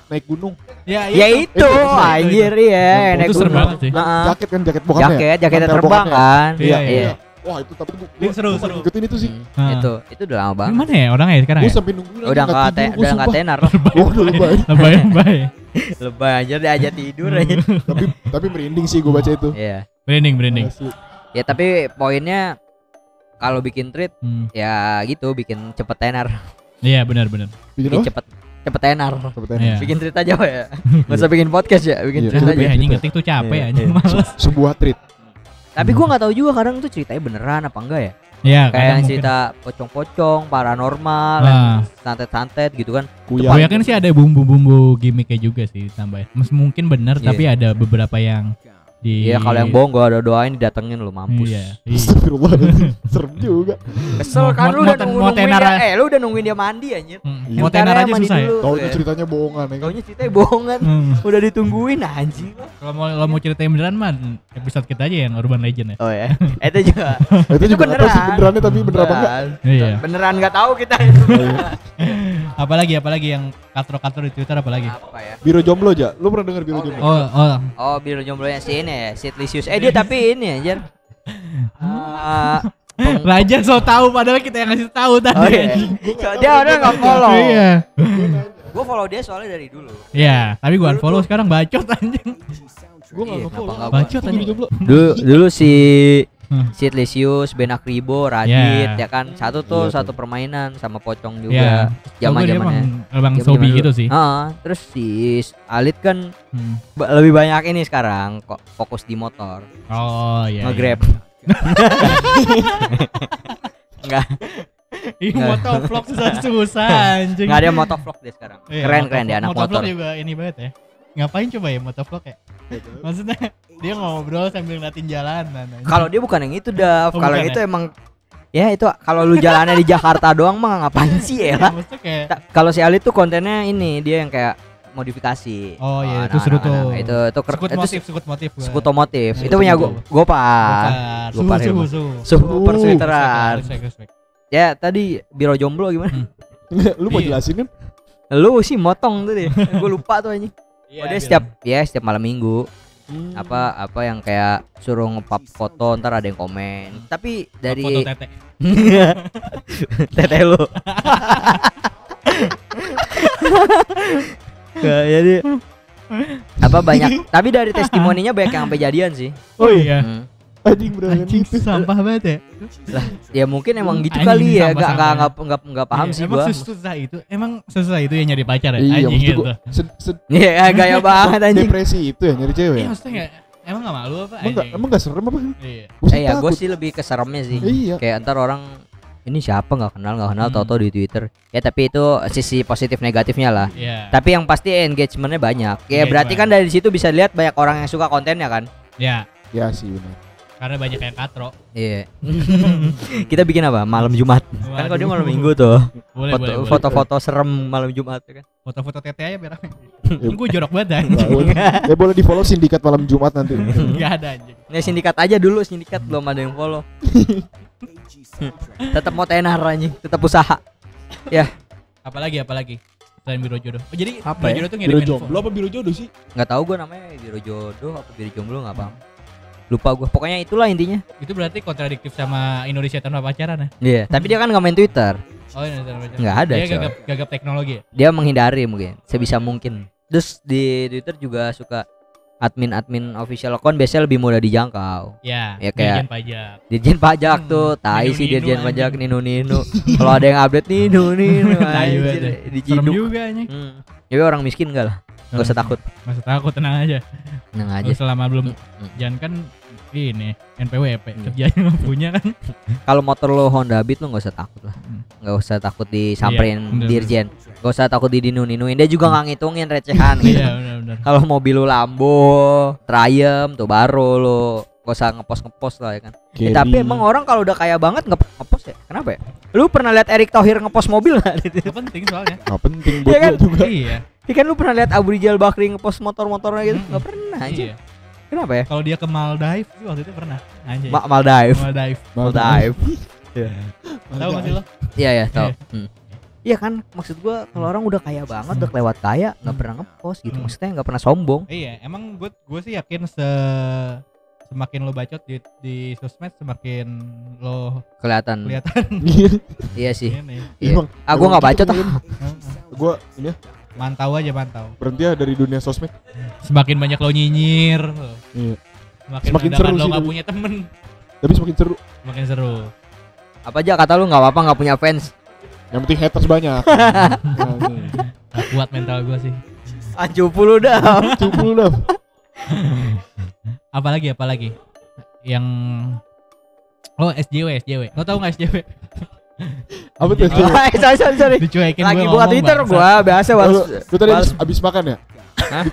[0.08, 0.56] naik gunung.
[0.86, 2.88] ya Ya itu itu, itu, anjir iya.
[3.12, 3.58] Itu naik serem gunung.
[3.60, 3.92] banget sih.
[3.92, 4.24] Heeh.
[4.26, 5.08] Jaket kan jaket bokapnya.
[5.10, 6.16] Jaket, jaketnya Mantel terbang bokapnya.
[6.16, 6.52] kan.
[6.58, 7.12] Iya, Iya.
[7.40, 8.76] Wah itu tapi gue Ini seru, seru.
[8.78, 9.32] Ikutin itu sih.
[9.54, 9.72] Hmm.
[9.74, 10.74] Itu itu udah lama banget.
[10.78, 11.76] Mana ya orangnya sekarang Gue ya?
[11.76, 13.60] sampai nungguin Udah nggak te- udah nggak tenar.
[13.94, 14.54] Oh, udah lebay.
[14.66, 15.36] Lebay lebay.
[15.98, 17.56] Lebay aja dia aja tidur aja.
[17.84, 19.50] tapi tapi merinding sih gue baca itu.
[19.54, 19.88] Iya.
[20.04, 20.36] Branding.
[20.66, 20.92] Asli.
[21.32, 22.56] Ya tapi poinnya
[23.38, 24.50] kalau bikin treat Hmm.
[24.50, 26.28] ya gitu bikin cepet tenar.
[26.80, 27.48] Iya benar benar.
[27.74, 28.08] Bikin Bikin apa?
[28.08, 28.26] cepet
[28.64, 29.12] cepet tenar.
[29.18, 29.60] Kebetulan.
[29.60, 29.76] Iya.
[29.80, 30.64] Bikin treat aja Pak, ya.
[31.08, 32.30] Enggak usah bikin podcast ya, bikin Iya.
[32.30, 32.70] treat Capek aja.
[32.70, 33.96] anjing ngetik tuh capek Iya, anjing iya.
[33.96, 34.28] malas.
[34.38, 34.98] Sebuah treat.
[35.72, 38.14] Tapi gua nggak tahu juga kadang tuh ceritanya beneran apa enggak ya.
[38.38, 41.82] Iya Kayak yang cerita pocong-pocong, paranormal, Ah.
[42.00, 43.10] santet-santet gitu kan.
[43.26, 46.30] Gue yakin sih ada bumbu-bumbu gimmicknya juga sih tambahin.
[46.32, 47.26] Mas mungkin benar Iya.
[47.28, 48.54] tapi ada beberapa yang
[48.98, 51.54] di Iya kalau yang bohong gua ada doain didatengin lu mampus.
[51.54, 51.78] Iya.
[51.86, 51.98] iya.
[52.02, 52.52] Astagfirullah.
[53.06, 53.76] Serem juga.
[54.18, 55.72] Kesel kan lu udah nungguin dia.
[55.78, 57.20] Eh lu udah nungguin dia mandi anjir.
[57.22, 57.46] Hmm.
[57.46, 57.62] Iya.
[57.62, 58.48] Mau tenar aja mandi susah ya.
[58.50, 58.60] dulu.
[58.60, 58.94] Tahu itu Iya.
[58.98, 59.78] ceritanya bohongan ya kan.
[59.86, 60.80] Taunya ceritanya bohongan.
[60.82, 61.12] Hmm.
[61.22, 62.52] Udah ditungguin anjing.
[62.58, 64.12] Kalau mau kalau mau ceritain beneran mah
[64.58, 65.98] episode kita aja yang Urban Legend ya.
[66.02, 66.28] Oh ya.
[66.58, 67.08] Itu juga.
[67.62, 69.30] Itu juga tahu sih benerannya tapi bener apa enggak.
[69.30, 69.46] Beneran.
[69.62, 69.90] Iya.
[70.02, 71.22] Beneran nggak tahu kita itu.
[72.58, 73.44] Apalagi apalagi yang
[73.78, 74.90] katro-katro di Twitter apalagi.
[74.90, 75.34] Apa ya?
[75.38, 76.18] Biro jomblo aja.
[76.18, 77.00] Lu pernah denger biro Oh, jomblo?
[77.00, 77.56] Oh, oh.
[77.78, 79.70] Oh, biro jomblonya si ini ya, si Lisius.
[79.70, 80.78] Eh dia tapi ini anjir.
[81.78, 82.64] Ah,
[82.94, 85.38] peng- Raja so tahu padahal kita yang ngasih tahu tadi.
[85.38, 85.76] Oh iya.
[86.16, 87.32] So, dia udah nggak follow.
[87.36, 87.70] Iya.
[88.68, 89.92] Gue follow dia soalnya dari dulu.
[90.10, 92.32] Iya, tapi gua unfollow sekarang bacot anjing.
[93.08, 94.48] Gue nggak Iya, nggak Bacot anjing.
[94.48, 94.68] jomblo.
[94.72, 95.70] Dulu dulu si
[96.48, 96.72] Hmm.
[96.72, 98.56] Sid Lisius, Benak Ribo, Radit
[98.88, 98.96] Yeah.
[98.98, 101.44] ya kan satu tuh Iya, satu permainan sama Pocong Iya.
[101.44, 101.68] juga
[102.18, 102.84] zaman Zaman zamannya.
[103.10, 104.08] Abang Sobi gitu sih.
[104.58, 105.08] terus si
[105.66, 106.80] Alit kan Hmm.
[106.94, 110.64] ba- lebih banyak ini sekarang kok fokus di motor, Oh iya.
[110.64, 111.04] nge-grab.
[114.00, 114.26] Enggak,
[115.20, 116.88] Ih, motovlog susah-susah
[117.20, 117.48] anjing.
[117.48, 118.60] enggak ada motovlog deh sekarang.
[118.66, 119.84] Iya, keren motovlog- keren dia anak motovlog motor.
[119.86, 120.70] juga ini banget ya.
[121.14, 122.36] Ngapain coba ya motovlog ya?
[123.00, 123.38] Maksudnya
[123.78, 125.66] dia ngobrol sambil ngeliatin jalanan.
[125.68, 125.84] anjing.
[125.84, 127.10] Kalau dia bukan yang itu dah.
[127.10, 127.54] Oh, kalau yang ya?
[127.54, 127.84] itu emang
[128.50, 131.60] ya itu kalau lu jalannya di Jakarta doang mah ngapain sih ya?
[131.70, 134.58] Maksudnya kayak Kalau si Alit tuh kontennya ini dia yang kayak
[134.92, 135.78] modifikasi.
[135.78, 136.90] Oh, iya, itu anak- seru tuh.
[136.92, 138.50] Itu itu sekut itu motif, sekut motif.
[138.50, 138.64] gua.
[138.66, 139.32] Sekutu motif.
[139.32, 139.92] Nah, itu itu punya betul.
[140.10, 140.90] gua Gopar.
[141.30, 141.54] Suhu,
[141.86, 142.46] suhu, suhu.
[142.66, 143.54] Uh.
[143.56, 144.10] Respect, respect.
[144.48, 146.26] Ya tadi biro jomblo gimana?
[146.98, 147.36] Lu mau Iya.
[147.36, 147.68] jelasin kan?
[148.34, 149.48] Lu sih motong tuh deh.
[149.82, 150.52] gue lupa tuh anjing.
[150.88, 152.64] Iya, Oh dia setiap ya setiap malam minggu
[153.08, 153.32] Hmm.
[153.40, 157.08] apa apa yang kayak suruh ngepap foto ntar ada yang komen.
[157.08, 158.28] Tapi foto dari tete.
[160.20, 160.60] tete lu.
[164.78, 165.34] Nggak, jadi
[166.60, 170.00] apa banyak tapi dari testimoninya banyak yang sampai jadian sih Oh iya.
[170.00, 170.24] Hmm.
[170.70, 171.58] Anjing beneran Anjing gitu.
[171.58, 172.38] sampah banget ya.
[173.34, 174.76] ya mungkin emang gitu Anjing kali ya sama-sama.
[174.76, 177.18] nggak nggak nggak nggak nggak paham Iya, sih emang gua susah itu.
[177.28, 178.80] Emang susah itu ya nyari pacar ya?
[178.80, 179.42] Iya, Anjing gitu.
[179.70, 182.74] sed- Iya gaya banget anjing depresi itu ya nyari cewek.
[182.74, 182.90] Iya ya?
[182.90, 183.30] maksudnya nggak
[183.64, 184.70] emang gak malu apa Emang anjing?
[184.72, 185.38] emang enggak serem apa?
[185.60, 185.86] Iya.
[186.08, 187.96] Eh ya gue sih lebih ke seremnya sih Iya.
[187.96, 188.62] kayak ntar orang
[189.24, 190.56] ini siapa nggak kenal nggak kenal Hmm.
[190.56, 192.00] tau-tau di Twitter ya tapi itu
[192.30, 194.08] sisi positif negatifnya lah Iya.
[194.08, 196.08] tapi yang pasti engagementnya banyak ya Engagement.
[196.08, 198.64] berarti kan dari situ bisa lihat banyak orang yang suka kontennya kan
[198.96, 200.16] Ya, Ya sih benar.
[200.58, 201.50] Karena banyak yang katro.
[201.72, 202.10] iya
[203.32, 205.22] kita bikin apa malam Jumat kan kalau dia malam.
[205.24, 205.78] Minggu tuh
[206.12, 206.70] Boleh, Foto- boleh, boleh.
[206.70, 209.70] foto-foto serem malam Jumat ya kan Foto-foto tete aja biar rame.
[210.36, 211.56] Gue jorok banget anjing.
[211.88, 213.56] Ya boleh di follow sindikat malam Jumat nanti.
[213.96, 214.58] Enggak ada anjing.
[214.68, 216.84] Nih sindikat aja dulu sindikat belum ada yang follow
[218.92, 220.58] tetap mau tenar anjing tetap usaha
[222.02, 222.76] Apalagi apalagi
[223.22, 223.84] selain biro jodoh.
[223.84, 224.56] Oh, jadi Apa biro ya?
[224.56, 226.08] jodoh tuh Biro ngirimin jomblo apa biro jodoh sih?
[226.32, 228.94] nggak tahu gue namanya biro jodoh apa biro jomblo nggak paham
[229.68, 233.68] lupa gua pokoknya itulah intinya Itu berarti kontradiktif sama Indonesia tanpa pacaran ya?
[233.80, 235.14] Iya tapi dia kan nggak main Twitter
[235.50, 236.20] Oh, Indonesia tanpa pacaran.
[236.20, 236.72] Nggak ada, Dia coy.
[236.74, 237.82] gagap, gagap teknologi ya?
[237.90, 239.74] dia menghindari mungkin sebisa mungkin
[240.06, 241.84] terus di Twitter juga suka
[242.38, 246.54] admin-admin official account biasanya lebih mudah dijangkau Ya, Ya, kayak- dirjen pajak.
[246.70, 248.68] Dirjen pajak Hmm, tuh, tai sih dirjen anjing.
[248.68, 249.60] pajak ninu ninu.
[249.98, 250.86] Kalau ada yang update ya.
[252.38, 252.94] Serem diciduk.
[252.96, 253.48] juga anjing.
[253.50, 253.72] Hmm.
[254.06, 254.96] Tapi orang miskin enggak lah,
[255.30, 255.80] nggak usah takut.
[256.04, 256.98] Masa takut tenang aja.
[257.50, 257.92] Tenang Lu aja.
[257.94, 258.90] selama belum Hmm.
[258.96, 259.32] jangan kan
[259.90, 261.24] ini NPWP Hmm.
[261.26, 262.26] kerjanya nggak punya kan.
[262.88, 265.02] Kalau motor lo Honda Beat lo nggak usah takut lah, Hmm.
[265.20, 267.26] nggak usah takut disamperin Iya, bener, dirjen,
[267.58, 268.76] nggak usah takut didinu ninuin.
[268.76, 270.16] Dia juga nggak ngitungin recehan.
[270.22, 270.38] gitu.
[270.38, 270.98] Iya benar-benar.
[271.02, 272.18] Kalau mobil lo Lambo,
[272.84, 274.40] Triumph tuh baru lo
[274.82, 276.14] gak usah ngepost ngepost lah ya kan.
[276.34, 278.76] Ya, tapi emang orang kalau udah kaya banget nggak ngepost ya?
[278.88, 279.20] Kenapa ya?
[279.52, 281.44] Lu pernah lihat Erick Thohir ngepost mobil nggak?
[281.44, 282.40] Itu penting soalnya.
[282.40, 283.34] nggak penting buat Iya kan?
[283.36, 283.64] juga.
[283.68, 283.98] iya.
[284.28, 286.80] Ya kan lu pernah lihat Abu Rijal Bakri ngepost motor-motornya gitu?
[286.86, 287.64] Nggak pernah aja.
[287.64, 287.76] Iya.
[288.28, 288.64] Kenapa ya?
[288.68, 290.38] Kalau dia ke Maldives sih waktu itu pernah.
[290.64, 290.92] Anjay.
[290.92, 291.56] Ma Maldive.
[291.58, 292.02] Maldives.
[292.12, 292.76] Maldive.
[294.10, 294.62] Tahu nggak sih lo?
[294.96, 295.50] Iya ya, tau.
[295.70, 295.88] Hmm.
[296.42, 299.60] Iya kan, maksud gua kalau orang udah kaya banget, udah kelewat kaya, nggak Hmm.
[299.60, 300.32] pernah ngepost gitu.
[300.34, 300.44] Hmm.
[300.44, 301.42] Maksudnya nggak pernah sombong.
[301.46, 303.28] Iya, emang gue gue sih yakin se
[304.48, 306.88] semakin lo bacot di, di sosmed semakin
[307.38, 308.48] lo Kelihatan.
[308.48, 308.84] kelihatan
[309.80, 310.12] Iya sih.
[310.58, 310.72] Iya.
[310.74, 311.76] Emang- Ah gua nggak bacot ah.
[312.80, 313.34] Gua ini ya,
[313.78, 314.74] Mantau aja mantau.
[314.76, 315.94] berhenti ya dari dunia sosmed.
[316.42, 317.82] Semakin banyak lo nyinyir,
[318.34, 318.58] Iya.
[319.06, 320.10] semakin, Semakin seru lo sih nggak tapi.
[320.10, 320.54] punya temen,
[321.18, 321.76] Tapi semakin seru.
[322.02, 322.54] semakin seru.
[323.42, 325.14] Apa aja kata lu nggak apa-apa nggak punya fans.
[325.68, 326.62] Yang penting haters banyak.
[327.38, 327.58] Nah.
[328.34, 329.34] Gak kuat mental gue sih.
[329.94, 330.78] Anju puluh dah.
[331.16, 331.72] Cukup dah.
[333.78, 334.50] Apalagi apalagi
[335.22, 335.46] yang
[336.98, 338.62] Oh SJW SJW Lo tau gak SJW?
[339.98, 340.26] Apa tuh?
[340.30, 340.50] Oh.
[340.84, 341.38] sorry sorry sorry.
[341.42, 343.50] Dicuekin Lagi gua buka Twitter gua biasa balas.
[343.50, 344.98] lu, lu tadi balas- abis, abis makan ya?
[345.38, 345.66] Hah?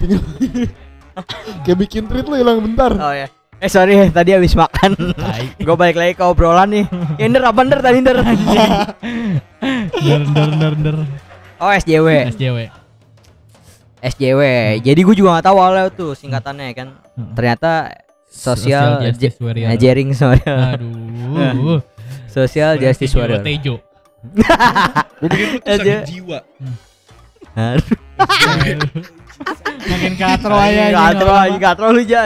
[1.63, 2.91] Kayak bikin tweet lu hilang bentar.
[2.97, 3.29] Oh ya.
[3.63, 4.93] Eh sorry tadi habis makan.
[5.67, 6.85] Gue balik lagi ke obrolan nih.
[7.17, 8.19] Ya nder apa nder tadi nder?
[9.95, 10.97] Der der der der
[11.63, 12.09] Oh SJW.
[12.35, 12.59] SJW
[14.05, 14.41] SJW.
[14.85, 16.89] Jadi gue juga gak tahu awalnya tuh singkatannya kan.
[17.17, 17.33] Hmm.
[17.33, 17.95] Ternyata
[18.27, 20.43] Social Justice Warrior jaring sorry.
[20.45, 21.79] Aduh
[22.35, 23.41] Social Justice Warrior.
[23.41, 23.81] Tejo
[25.21, 25.83] Gue pikir lu tuh Aja.
[25.85, 26.39] sakit jiwa.
[27.55, 27.87] Aduh,
[29.85, 32.21] Makin katro aja Katro aja, katro lu aja.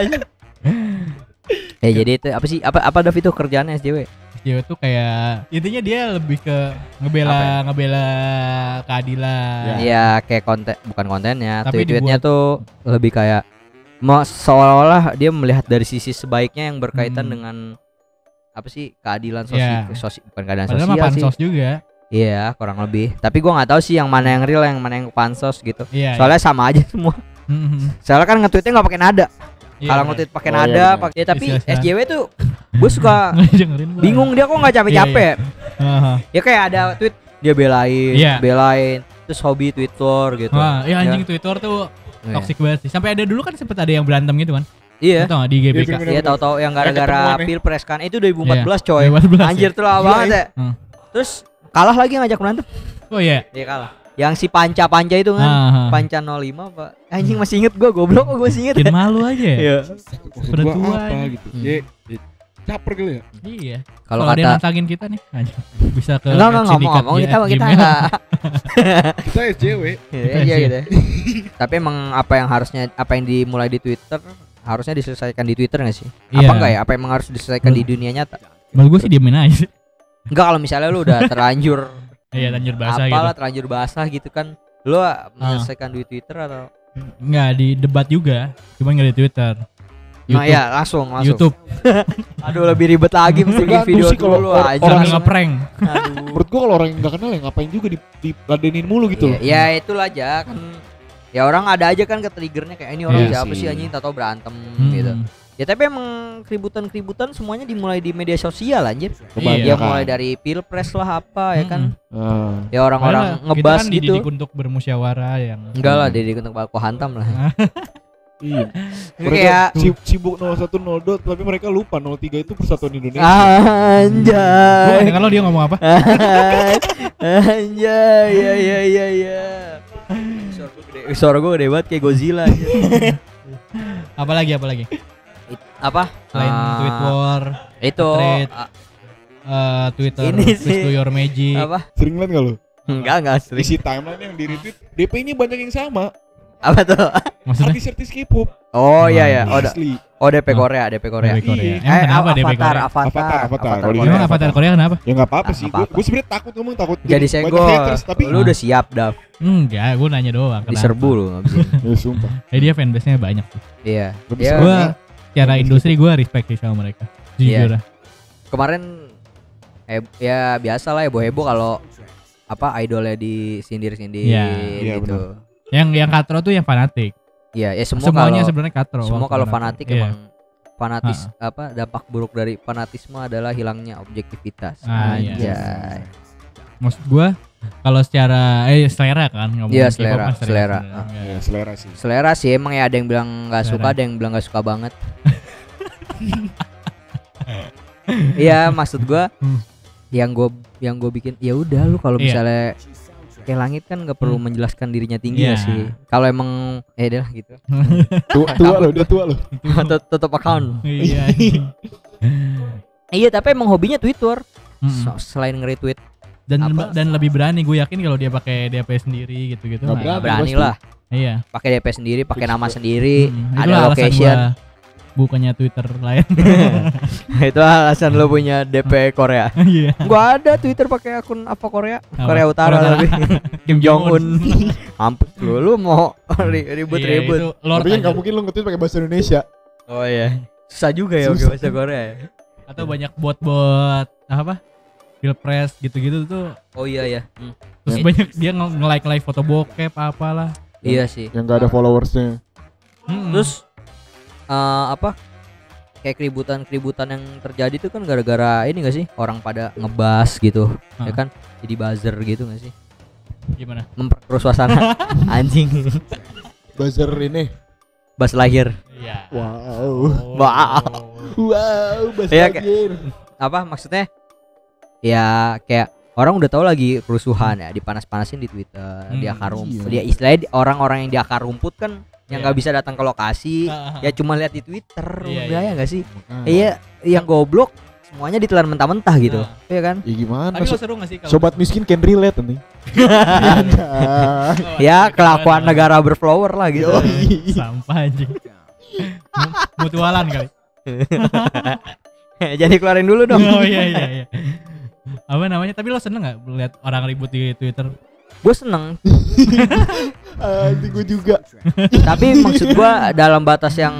[1.79, 2.59] Eh jadi itu apa sih?
[2.61, 4.05] Apa apa Dav itu kerjaannya SJW?
[4.39, 6.57] SJW tuh kayak intinya dia lebih ke
[6.99, 7.57] ngebela ya?
[7.65, 8.07] ngebela
[8.85, 9.65] keadilan.
[9.79, 13.43] Iya kayak konten bukan kontennya, Tapi tweet-tweetnya tuh lebih kayak
[13.99, 17.33] mau seolah-olah dia melihat dari sisi sebaiknya yang berkaitan Hmm.
[17.33, 17.57] dengan
[18.59, 19.87] apa sih keadilan Iya.
[19.87, 21.03] sosial, sosi- bukan keadilan Padahal sosial sih.
[21.07, 21.71] pansos juga.
[22.09, 23.15] Iya kurang lebih.
[23.17, 25.87] Tapi gua nggak tahu sih yang mana yang real, yang mana yang pansos gitu.
[25.89, 26.17] Iya.
[26.17, 27.15] Soalnya sama aja semua.
[27.15, 27.55] iya.
[27.55, 27.81] Mhm.
[28.01, 29.27] Soalnya kan nge-tweetnya nggak pakai nada.
[29.79, 30.11] Iya, Kalau bener.
[30.11, 31.01] nge-tweet pakai Oh, iya, nada, bener.
[31.01, 31.47] pakai ya, tapi.
[31.71, 32.23] SJW tuh
[32.75, 33.17] gue suka
[33.55, 34.03] Dengerin gua.
[34.03, 35.35] bingung dia kok nggak capek-capek.
[35.79, 36.13] Aha.
[36.29, 38.35] Ya kayak ada tweet dia belain, Iya.
[38.39, 40.53] belain, terus hobi Twitter gitu.
[40.53, 41.87] Wah, ya anjing Twitter tuh
[42.21, 42.35] Iya.
[42.35, 42.91] toxic banget sih.
[42.91, 44.67] Sampai ada dulu kan sempet ada yang berantem gitu kan.
[44.99, 45.31] Iya.
[45.31, 45.87] Tahu di GBK?
[45.87, 46.13] bener-bener.
[46.19, 49.07] Iya tahu-tahu yang gara-gara pilpres kan itu 2014 coy.
[49.09, 49.47] 2014 ya?
[49.47, 50.45] Anjir tuh lama Gila banget ya.
[50.59, 50.73] Hmm.
[51.15, 51.31] Terus
[51.71, 52.65] kalah lagi ngajak berantem.
[53.09, 53.47] Oh iya.
[53.55, 53.91] Iya kalah.
[54.19, 55.47] Yang si Panca-Panca itu kan.
[55.47, 55.83] Aha.
[55.95, 56.91] Panca 05 Pak.
[57.07, 58.77] Anjing masih inget gua goblok gua masih inget.
[58.83, 59.59] Bikin malu aja ya.
[59.63, 59.79] Iya.
[60.51, 61.27] Udah gua tua apa ini.
[61.39, 61.49] gitu.
[61.55, 61.63] Hmm.
[61.63, 61.77] Ya,
[62.69, 63.23] caper kali ya.
[63.47, 63.79] Iya.
[64.05, 65.21] Kalau Kalau ada yang kata nantangin kita nih,
[65.97, 68.03] bisa ke Enggak enggak ngomong sindikat ngomong kita kita enggak.
[69.27, 69.83] Kita SJW.
[70.15, 70.79] Iya iya gitu.
[71.59, 74.23] Tapi emang apa yang harusnya apa yang dimulai di Twitter
[74.69, 76.05] harusnya diselesaikan di Twitter gak sih?
[76.05, 76.49] Apa Iya.
[76.53, 76.79] enggak ya?
[76.85, 78.37] Apa emang harus diselesaikan di dunia nyata?
[78.71, 79.69] Menurut gue sih diemin aja sih.
[80.29, 81.89] Enggak kalau misalnya lu udah terlanjur
[82.37, 83.11] Iya, lanjut bahasa gitu.
[83.11, 84.53] apalah terlanjur basah gitu kan.
[84.85, 85.01] Lu
[85.35, 86.69] menyelesaikan di Twitter atau
[87.17, 89.55] Enggak di debat juga, cuma nggak di Twitter.
[90.29, 90.53] Nah YouTube.
[90.53, 91.29] ya langsung langsung.
[91.31, 91.55] YouTube.
[92.47, 94.85] Aduh lebih ribet lagi mesti bikin video sih kalau dulu or- aja.
[94.85, 95.51] Orang ngeprank.
[95.81, 96.13] Aduh.
[96.29, 99.33] Menurut gua kalau orang yang nggak kenal ya ngapain juga di diladenin mulu gitu Iya,
[99.33, 99.41] loh.
[99.41, 100.57] ya itulah aja kan.
[101.31, 103.67] Ya orang ada aja kan ke triggernya kayak ini orang Iya siapa sih.
[103.67, 104.91] anjing tahu berantem Hmm.
[104.91, 105.13] gitu.
[105.55, 106.07] Ya tapi emang
[106.43, 109.11] keributan-keributan semuanya dimulai di media sosial anjir.
[109.35, 109.61] Iya.
[109.61, 111.99] Ya mulai dari pilpres lah apa ya kan.
[112.09, 114.23] Nah, Ya orang-orang ngebas kita kan gitu.
[114.25, 117.27] untuk bermusyawarah yang Enggak lah dididik untuk baku hantam lah.
[118.41, 118.71] iya.
[119.19, 123.19] Ini Mereka kayak si- sibuk 01 02 tapi mereka lupa 03 itu persatuan Indonesia.
[123.19, 123.35] Gue
[124.07, 125.11] anjay.
[125.11, 125.77] kalau dia ngomong apa?
[127.19, 129.43] anjay ya ya ya ya.
[131.09, 132.69] Suara gue gede, suara gue gede banget kayak Godzilla anjir.
[134.23, 134.85] Apalagi apalagi?
[135.49, 136.03] It- apa?
[136.29, 137.43] Selain Ah, tweet war,
[137.81, 138.49] Itu Thread.
[138.51, 138.69] ah,
[139.41, 140.81] eh, Twitter, Ini Please sih.
[140.85, 141.55] do your magic.
[141.57, 141.79] apa?
[141.95, 142.53] Sering liat gak lo?
[142.85, 143.63] Enggak enggak sering.
[143.63, 146.13] Isi timeline yang di retweet DP-nya banyak yang sama.
[146.59, 146.99] Apa tuh?
[147.47, 147.71] Maksudnya?
[147.71, 148.49] Artis-artis K-pop.
[148.73, 149.43] Oh iya ya.
[149.47, 149.95] Oh, da- Asli.
[150.19, 150.51] Oh DP.
[150.51, 151.33] Korea, DP Korea.
[151.33, 151.75] DP Korea.
[151.79, 152.83] Emang Eh, kenapa DP Avatar, Korea?
[152.83, 153.77] Avatar, Avatar, Avatar.
[153.77, 154.11] Kalau di Korea.
[154.11, 154.95] Emang Avatar Korea kenapa?
[154.99, 155.63] Ya nggak apa-apa Ah, sih.
[155.63, 155.95] nggak apa-apa.
[155.95, 157.63] Gue sebenarnya takut ngomong takut Jadi senggol.
[157.65, 159.15] haters tapi Lu udah siap, Dav.
[159.39, 160.63] Enggak, gue nanya doang.
[160.63, 160.75] kenapa.
[160.75, 161.67] Diserbu lu abis ini.
[161.87, 162.33] ya sumpah.
[162.51, 163.61] Eh dia fanbase-nya banyak sih.
[163.87, 164.09] Iya.
[164.35, 164.53] Ya.
[164.59, 164.95] Gua Soalnya-
[165.29, 167.07] secara industri gue respect sih sama mereka.
[167.37, 167.71] Jujur.
[167.73, 167.81] Iya.
[168.49, 168.83] kemarin
[169.85, 171.79] eh, ya biasa lah heboh-heboh kalau
[172.45, 174.47] apa idolnya disindir-sindir Iya.
[174.83, 175.19] Iya, gitu.
[175.69, 177.15] Yang yang katro tuh yang fanatik.
[177.51, 179.03] Iya, ya semua Semuanya kalau sebenarnya katro.
[179.03, 179.97] semua kalau fanatik Iya.
[179.99, 180.15] emang
[180.75, 184.85] fanatis apa dampak buruk dari fanatisme adalah hilangnya objektivitas.
[184.85, 186.05] Ah, iya.
[186.79, 187.27] Maksud gue
[187.81, 190.79] kalau secara eh selera kan ngomongin Iya, selera, kan selera.
[190.79, 190.95] sebenarnya.
[190.95, 191.27] Ah.
[191.27, 191.91] Ya selera sih.
[191.93, 193.75] Selera sih emang ya ada yang bilang nggak Selera.
[193.75, 194.93] suka, ada yang bilang nggak suka banget.
[198.39, 199.61] Iya, maksud gua Hmm.
[200.09, 200.49] yang gue
[200.81, 202.25] yang gue bikin ya udah lu kalau Iya.
[202.25, 202.63] misalnya
[203.49, 204.45] kayak langit kan nggak perlu Hmm.
[204.47, 205.49] menjelaskan dirinya tinggi Iya.
[205.49, 205.81] nggak sih.
[206.05, 206.51] Kalau emang
[206.93, 207.55] eh deh lah gitu.
[208.35, 209.35] Tua, tua lo, dia tua lo.
[209.83, 210.85] Tut- Tutup account.
[210.85, 211.25] Iya.
[213.09, 214.45] Iya, tapi emang hobinya Twitter.
[214.79, 214.93] Mm-mm.
[215.03, 215.97] So- selain nge-retweet
[216.45, 216.93] dan apa?
[216.93, 219.83] dan lebih berani gue yakin kalau dia pakai DP sendiri gitu-gitu.
[219.83, 220.23] Nggak mah- berani.
[220.23, 220.75] berani lah.
[221.09, 221.41] Iya.
[221.47, 223.57] Pakai DP sendiri, pakai nama sendiri, Mm-mm.
[223.57, 224.37] ada location.
[225.19, 226.23] Bukannya Twitter lain.
[227.43, 229.51] Itu alasan lo punya DP Korea.
[229.59, 229.99] Iya.
[230.01, 231.99] Gua ada Twitter pakai akun apa Korea?
[232.09, 232.25] Apa?
[232.25, 233.07] Korea Utara Korea tapi
[233.67, 234.25] Kim Jong Un.
[234.95, 237.59] Mampus lu, lu mau ri- ribut-ribut.
[237.59, 239.41] Iya, Tapi kan nggak mungkin lo nge-tweet pakai bahasa Indonesia.
[239.85, 240.39] oh iya.
[240.67, 241.51] Susah juga ya pakai Susah.
[241.51, 242.03] bahasa Korea.
[242.05, 242.15] ya.
[242.65, 244.61] atau banyak bot-bot apa?
[245.19, 247.21] Pilpres gitu-gitu tuh Oh iya ya.
[247.35, 247.51] Hmm.
[247.83, 248.05] terus Iya.
[248.05, 250.53] banyak dia nge- nge-like like foto bokep apalah.
[250.79, 251.27] Iya sih.
[251.29, 252.39] Yang nggak ada followersnya.
[253.05, 253.33] Mm-mm.
[253.33, 253.65] Terus
[254.49, 254.55] eh,
[254.91, 255.13] apa?
[255.99, 259.07] Kayak keributan-keributan yang terjadi tuh kan gara-gara ini gak sih?
[259.15, 260.71] Orang pada ngebas gitu.
[260.97, 261.17] Ya Ah.
[261.17, 261.29] kan?
[261.61, 262.73] Jadi buzzer gitu gak sih?
[263.51, 263.89] gimana?
[263.95, 264.93] Memperkeruh suasana
[265.33, 265.67] anjing.
[266.75, 267.49] Buzzer ini.
[268.15, 268.77] Bas lahir.
[268.95, 269.27] Iya.
[269.31, 270.13] Wow.
[270.37, 270.85] Wow.
[271.35, 272.91] Wow, buzzer Iya, kayak- anjir.
[273.37, 274.05] Apa maksudnya?
[274.99, 275.27] Ya
[275.65, 279.87] kayak orang udah tahu lagi kerusuhan ya dipanas-panasin di Twitter, Hmm, di akar rumput.
[279.87, 279.91] iya.
[279.91, 282.45] Dia istilahnya di- orang-orang yang di akar rumput kan yang Iya.
[282.45, 285.09] nggak bisa datang ke lokasi, Ah, ya cuma lihat di Twitter.
[285.23, 285.61] Iya, udah iya.
[285.63, 286.03] ya nggak sih?
[286.45, 286.71] Iya,
[287.03, 287.73] yang goblok
[288.05, 289.41] semuanya ditelan mentah-mentah gitu.
[289.41, 289.53] Ah.
[289.67, 289.97] Iya kan?
[290.03, 290.53] Ya gimana?
[290.55, 292.59] Tapi lo So- seru gak sih kalau Sobat miskin can relate nih.
[294.81, 296.89] Ya kelakuan negara berflower lah gitu.
[297.57, 298.33] Sampah anjing.
[299.31, 300.49] Mu- Mutualan kali.
[302.61, 303.43] Jadi keluarin dulu dong.
[303.43, 304.25] Oh iya iya iya.
[305.25, 305.73] Apa namanya?
[305.73, 307.93] Tapi lo seneng gak lihat orang ribut di Twitter?
[308.39, 308.95] Gue seneng,
[310.39, 311.37] Anjing gue juga.
[312.01, 313.93] tapi maksud gua dalam batas yang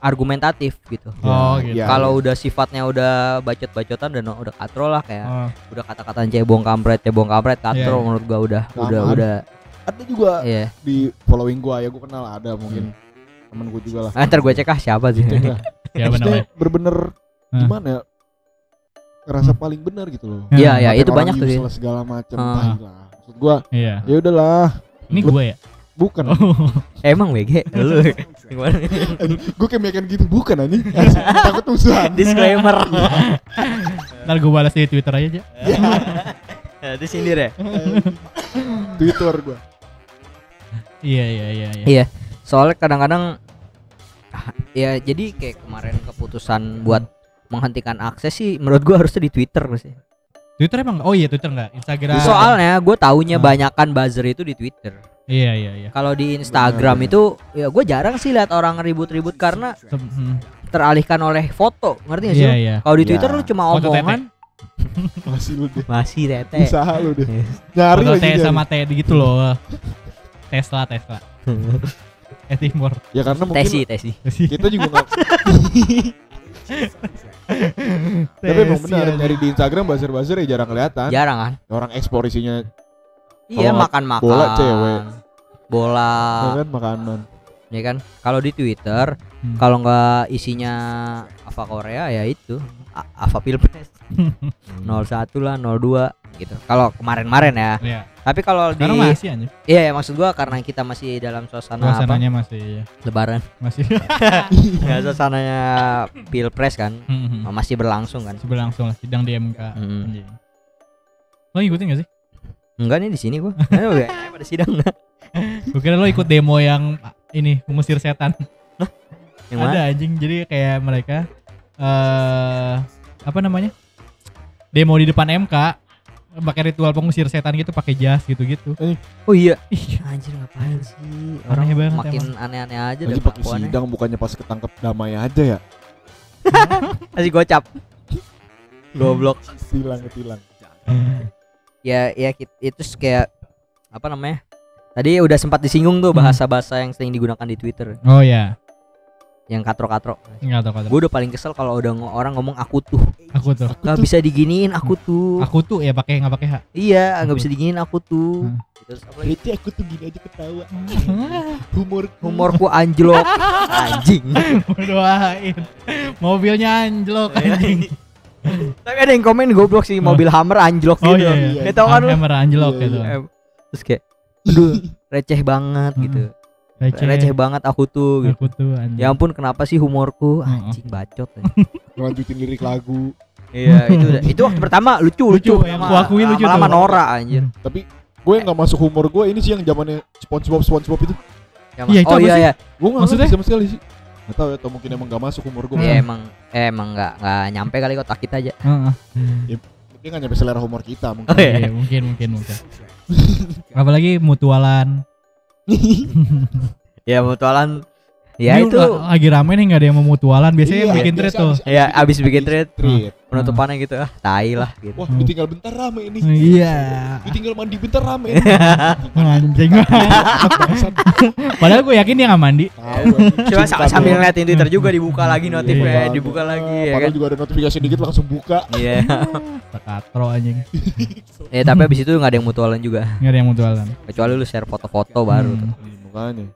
[0.00, 1.12] argumentatif gitu.
[1.20, 1.76] Oh Ya, gitu.
[1.76, 1.84] ya.
[1.86, 7.00] Kalau udah sifatnya udah bacot-bacotan dan udah katro lah kayak Oh, udah kata-kata cebong kampret
[7.00, 8.04] cebong kampret katro Iya.
[8.06, 8.82] menurut gua udah Sama.
[8.86, 9.34] udah udah
[9.82, 12.94] Ada juga iya di following gua ya gue kenal ada mungkin
[13.46, 14.12] temen gue juga lah.
[14.14, 15.58] Ah, ntar gue cek ah siapa sih Maksudnya
[16.06, 16.46] namanya?
[16.54, 16.96] bener-bener
[17.50, 17.58] Hah?
[17.58, 18.00] gimana ya?
[19.20, 20.42] Ngerasa paling benar gitu loh.
[20.50, 22.54] iya ya Ngatain itu orang banyak tuh segala macam Ah.
[22.54, 23.00] tai lah.
[23.12, 23.94] Maksud gua Iya.
[24.02, 24.68] ya udahlah,
[25.08, 25.56] Ini gue ya.
[26.00, 26.32] Bukan.
[26.32, 26.72] Oh.
[27.04, 28.00] emang WG lu
[28.48, 28.80] gimana
[29.52, 30.80] gue kayak mekan gitu bukan anjing.
[31.46, 32.08] Takut musuhan.
[32.16, 32.72] disclaimer
[34.24, 35.40] Ntar gue balas di Twitter aja aja.
[36.96, 37.50] disindir ya
[38.96, 39.58] Twitter gua.
[41.00, 41.84] Iya iya iya iya.
[41.86, 42.04] iya
[42.40, 43.36] soalnya kadang-kadang
[44.30, 47.04] ah, ya jadi kayak kemarin keputusan buat
[47.46, 49.92] menghentikan akses sih menurut gua harusnya di Twitter sih
[50.56, 52.20] Twitter emang oh iya Twitter enggak Instagram.
[52.20, 53.42] soalnya gue taunya Ah.
[53.42, 54.92] banyakan buzzer itu di Twitter
[55.30, 55.88] Iya iya iya.
[55.94, 57.20] kalau di Instagram Benar, itu
[57.54, 60.42] ya gue jarang sih lihat orang ribut-ribut karena hmm.
[60.68, 62.74] teralihkan oleh foto ngerti gak sih Iya iya.
[62.82, 63.08] kalau di Ya.
[63.14, 64.26] Twitter lu cuma omongan
[65.22, 65.86] Masih lu deh.
[65.86, 67.24] masih tete Usaha lu deh.
[67.72, 68.42] Nyari Foto lagi.
[68.42, 69.54] Sama T gitu loh.
[70.50, 71.22] Tesla Tesla.
[72.50, 72.90] Eh Timur.
[73.14, 74.10] Ya karena mungkin tesi tesi
[74.50, 75.06] kita juga nggak
[78.40, 82.62] tapi emang benar nyari di Instagram buzzer-buzzer ya jarang kelihatan jarang kan orang ekspor isinya
[83.50, 85.00] iya Kalau makan makan bola, cewek.
[85.70, 86.50] Bola.
[86.50, 87.20] Ya kan makanan
[87.70, 87.96] ya kan?
[88.20, 89.56] Kalau di Twitter Hmm.
[89.56, 90.74] kalau nggak isinya
[91.48, 92.60] Ava Korea ya itu.
[92.92, 93.88] A- Ava Pilpres.
[94.84, 95.06] 01
[95.40, 96.52] lah 02 gitu.
[96.66, 97.74] Kalau kemarin-kemarin ya.
[97.80, 98.00] Iya.
[98.20, 99.48] tapi kalau di masih anjir.
[99.64, 102.04] iya ya maksud gua karena kita masih dalam suasana apa?
[102.04, 103.40] Suasananya masih lebaran.
[103.56, 103.88] Masih.
[104.90, 105.60] Ya suasananya
[106.28, 106.92] Pilpres kan.
[107.08, 107.48] Hmm, hmm.
[107.48, 108.36] masih berlangsung kan?
[108.36, 109.56] Masih berlangsung lah sidang di MK.
[109.56, 110.20] Hmm.
[111.54, 112.08] Lo ngikutin gak sih?
[112.76, 113.56] enggak nih di sini gua.
[113.72, 114.68] Eh, udah pada sidang
[115.70, 116.98] Gue kira lo ikut demo yang
[117.30, 118.34] ini mengusir setan.
[119.50, 120.12] yang mana Ada anjing.
[120.18, 121.16] Jadi kayak mereka
[121.78, 122.74] eh
[123.22, 123.70] apa namanya?
[124.70, 125.56] Demo di depan MK.
[126.30, 128.78] pakai ritual pengusir setan gitu pakai jas gitu-gitu.
[129.26, 129.58] Oh iya.
[130.06, 131.42] Anjir ngapain sih?
[131.50, 135.58] Orang Aneh banget makin aneh-aneh aja Lagi pakai sidang bukannya pas ketangkep damai aja ya.
[137.18, 137.66] Masih gocap.
[138.94, 139.42] Goblok.
[139.74, 140.40] Tilang tilang.
[141.82, 142.30] Ya ya
[142.62, 143.26] itu kayak
[143.90, 144.46] apa namanya?
[144.90, 146.20] Tadi udah sempat disinggung tuh Hmm.
[146.20, 148.58] bahasa-bahasa yang sering digunakan di Twitter, Oh ya,
[149.46, 150.18] yang katro-katro.
[150.60, 150.86] tahu kata.
[150.86, 153.02] Gue udah paling kesel kalau udah orang ngomong aku tuh.
[153.30, 155.38] Aku tuh, Gak bisa diginiin aku tuh.
[155.38, 156.54] aku tuh ya pakai nggak pakai H.
[156.72, 158.50] Iya, nggak bisa diginiin aku tuh.
[158.50, 158.58] Hmm.
[158.82, 159.34] Terus apa lagi?
[159.54, 160.64] Aku tuh gini aja ketawa.
[161.74, 163.22] Humor Humorku anjlok.
[163.70, 164.26] Anjing.
[164.90, 165.56] Doain.
[166.18, 167.86] Mobilnya anjlok anjing.
[168.82, 171.22] Tapi ada yang komen goblok sih mobil Hammer anjlok Oh gitu.
[171.22, 171.62] iya, iya.
[171.62, 172.08] Ya tau kan lu?
[172.08, 172.98] Hammer anjlok Iya, gitu.
[172.98, 173.14] iya.
[173.70, 174.02] Terus kayak
[174.42, 174.72] aduh
[175.12, 176.04] receh banget Hmm.
[176.04, 176.22] gitu.
[176.76, 177.04] Receh.
[177.04, 178.34] Receh banget aku tuh gitu.
[178.34, 178.96] Aku tuh anjing.
[178.96, 180.68] Ya ampun kenapa sih humorku Hmm.
[180.68, 181.28] anjing bacot.
[181.30, 181.42] ya.
[181.94, 183.12] Ngelanjutin lirik lagu.
[183.50, 185.66] Iya itu udah- itu waktu pertama lucu Lucu, lucu.
[185.66, 186.68] yang Lama- gua akuin lucu tuh.
[186.68, 187.42] Nora anjir.
[187.58, 187.80] Tapi
[188.20, 191.14] gue yang gak masuk humor gue ini sih yang zamannya SpongeBob SpongeBob itu.
[191.80, 192.52] Iya, oh iya iya.
[192.76, 193.26] Gue gak Maksudnya?
[193.26, 193.80] ngerti sama sekali sih.
[194.22, 195.76] Gak tau ya atau mungkin emang gak masuk humor gue.
[195.76, 198.52] Iya emang eh, emang nggak nggak nyampe kali kotak kita aja.
[198.54, 198.92] Heeh.
[199.98, 201.28] Dia gak nyampe selera humor kita mungkin.
[201.28, 201.58] Oh, iya.
[201.58, 202.54] Iya, mungkin mungkin mungkin.
[203.74, 205.04] Apalagi mutualan.
[207.08, 207.82] Ya mutualan
[208.40, 210.48] ya Ini itu la- lagi rame nih nggak ada yang mau mutualan.
[210.50, 211.52] Biasanya yang Iya, bikin thread tuh.
[211.52, 213.12] abis- ya abis bikin thread Thread.
[213.28, 214.96] penutupannya gitu ah tai lah gitu.
[214.96, 216.18] Wah, ditinggal bentar rame ini.
[216.56, 216.76] Iya.
[217.22, 218.32] Ditinggal mandi bentar rame.
[218.32, 218.40] ini.
[219.30, 219.70] Anjing.
[221.60, 222.66] Padahal gue yakin dia nggak mandi.
[223.46, 226.10] Coba Sumpah sambil ngeliatin Twitter juga dibuka lagi notifnya, Iya.
[226.10, 227.14] dibuka lagi ya Padahal kan.
[227.14, 228.58] juga ada notifikasi dikit langsung buka.
[228.72, 229.04] Iya.
[229.72, 230.58] Tekatro anjing.
[231.48, 233.06] Ya tapi abis itu nggak ada yang mutualan juga.
[233.20, 233.86] Nggak ada yang mutualan.
[234.04, 235.70] Kecuali lu share foto-foto baru tuh.
[235.70, 235.84] Hmm.
[235.84, 236.46] Ih, Makanya.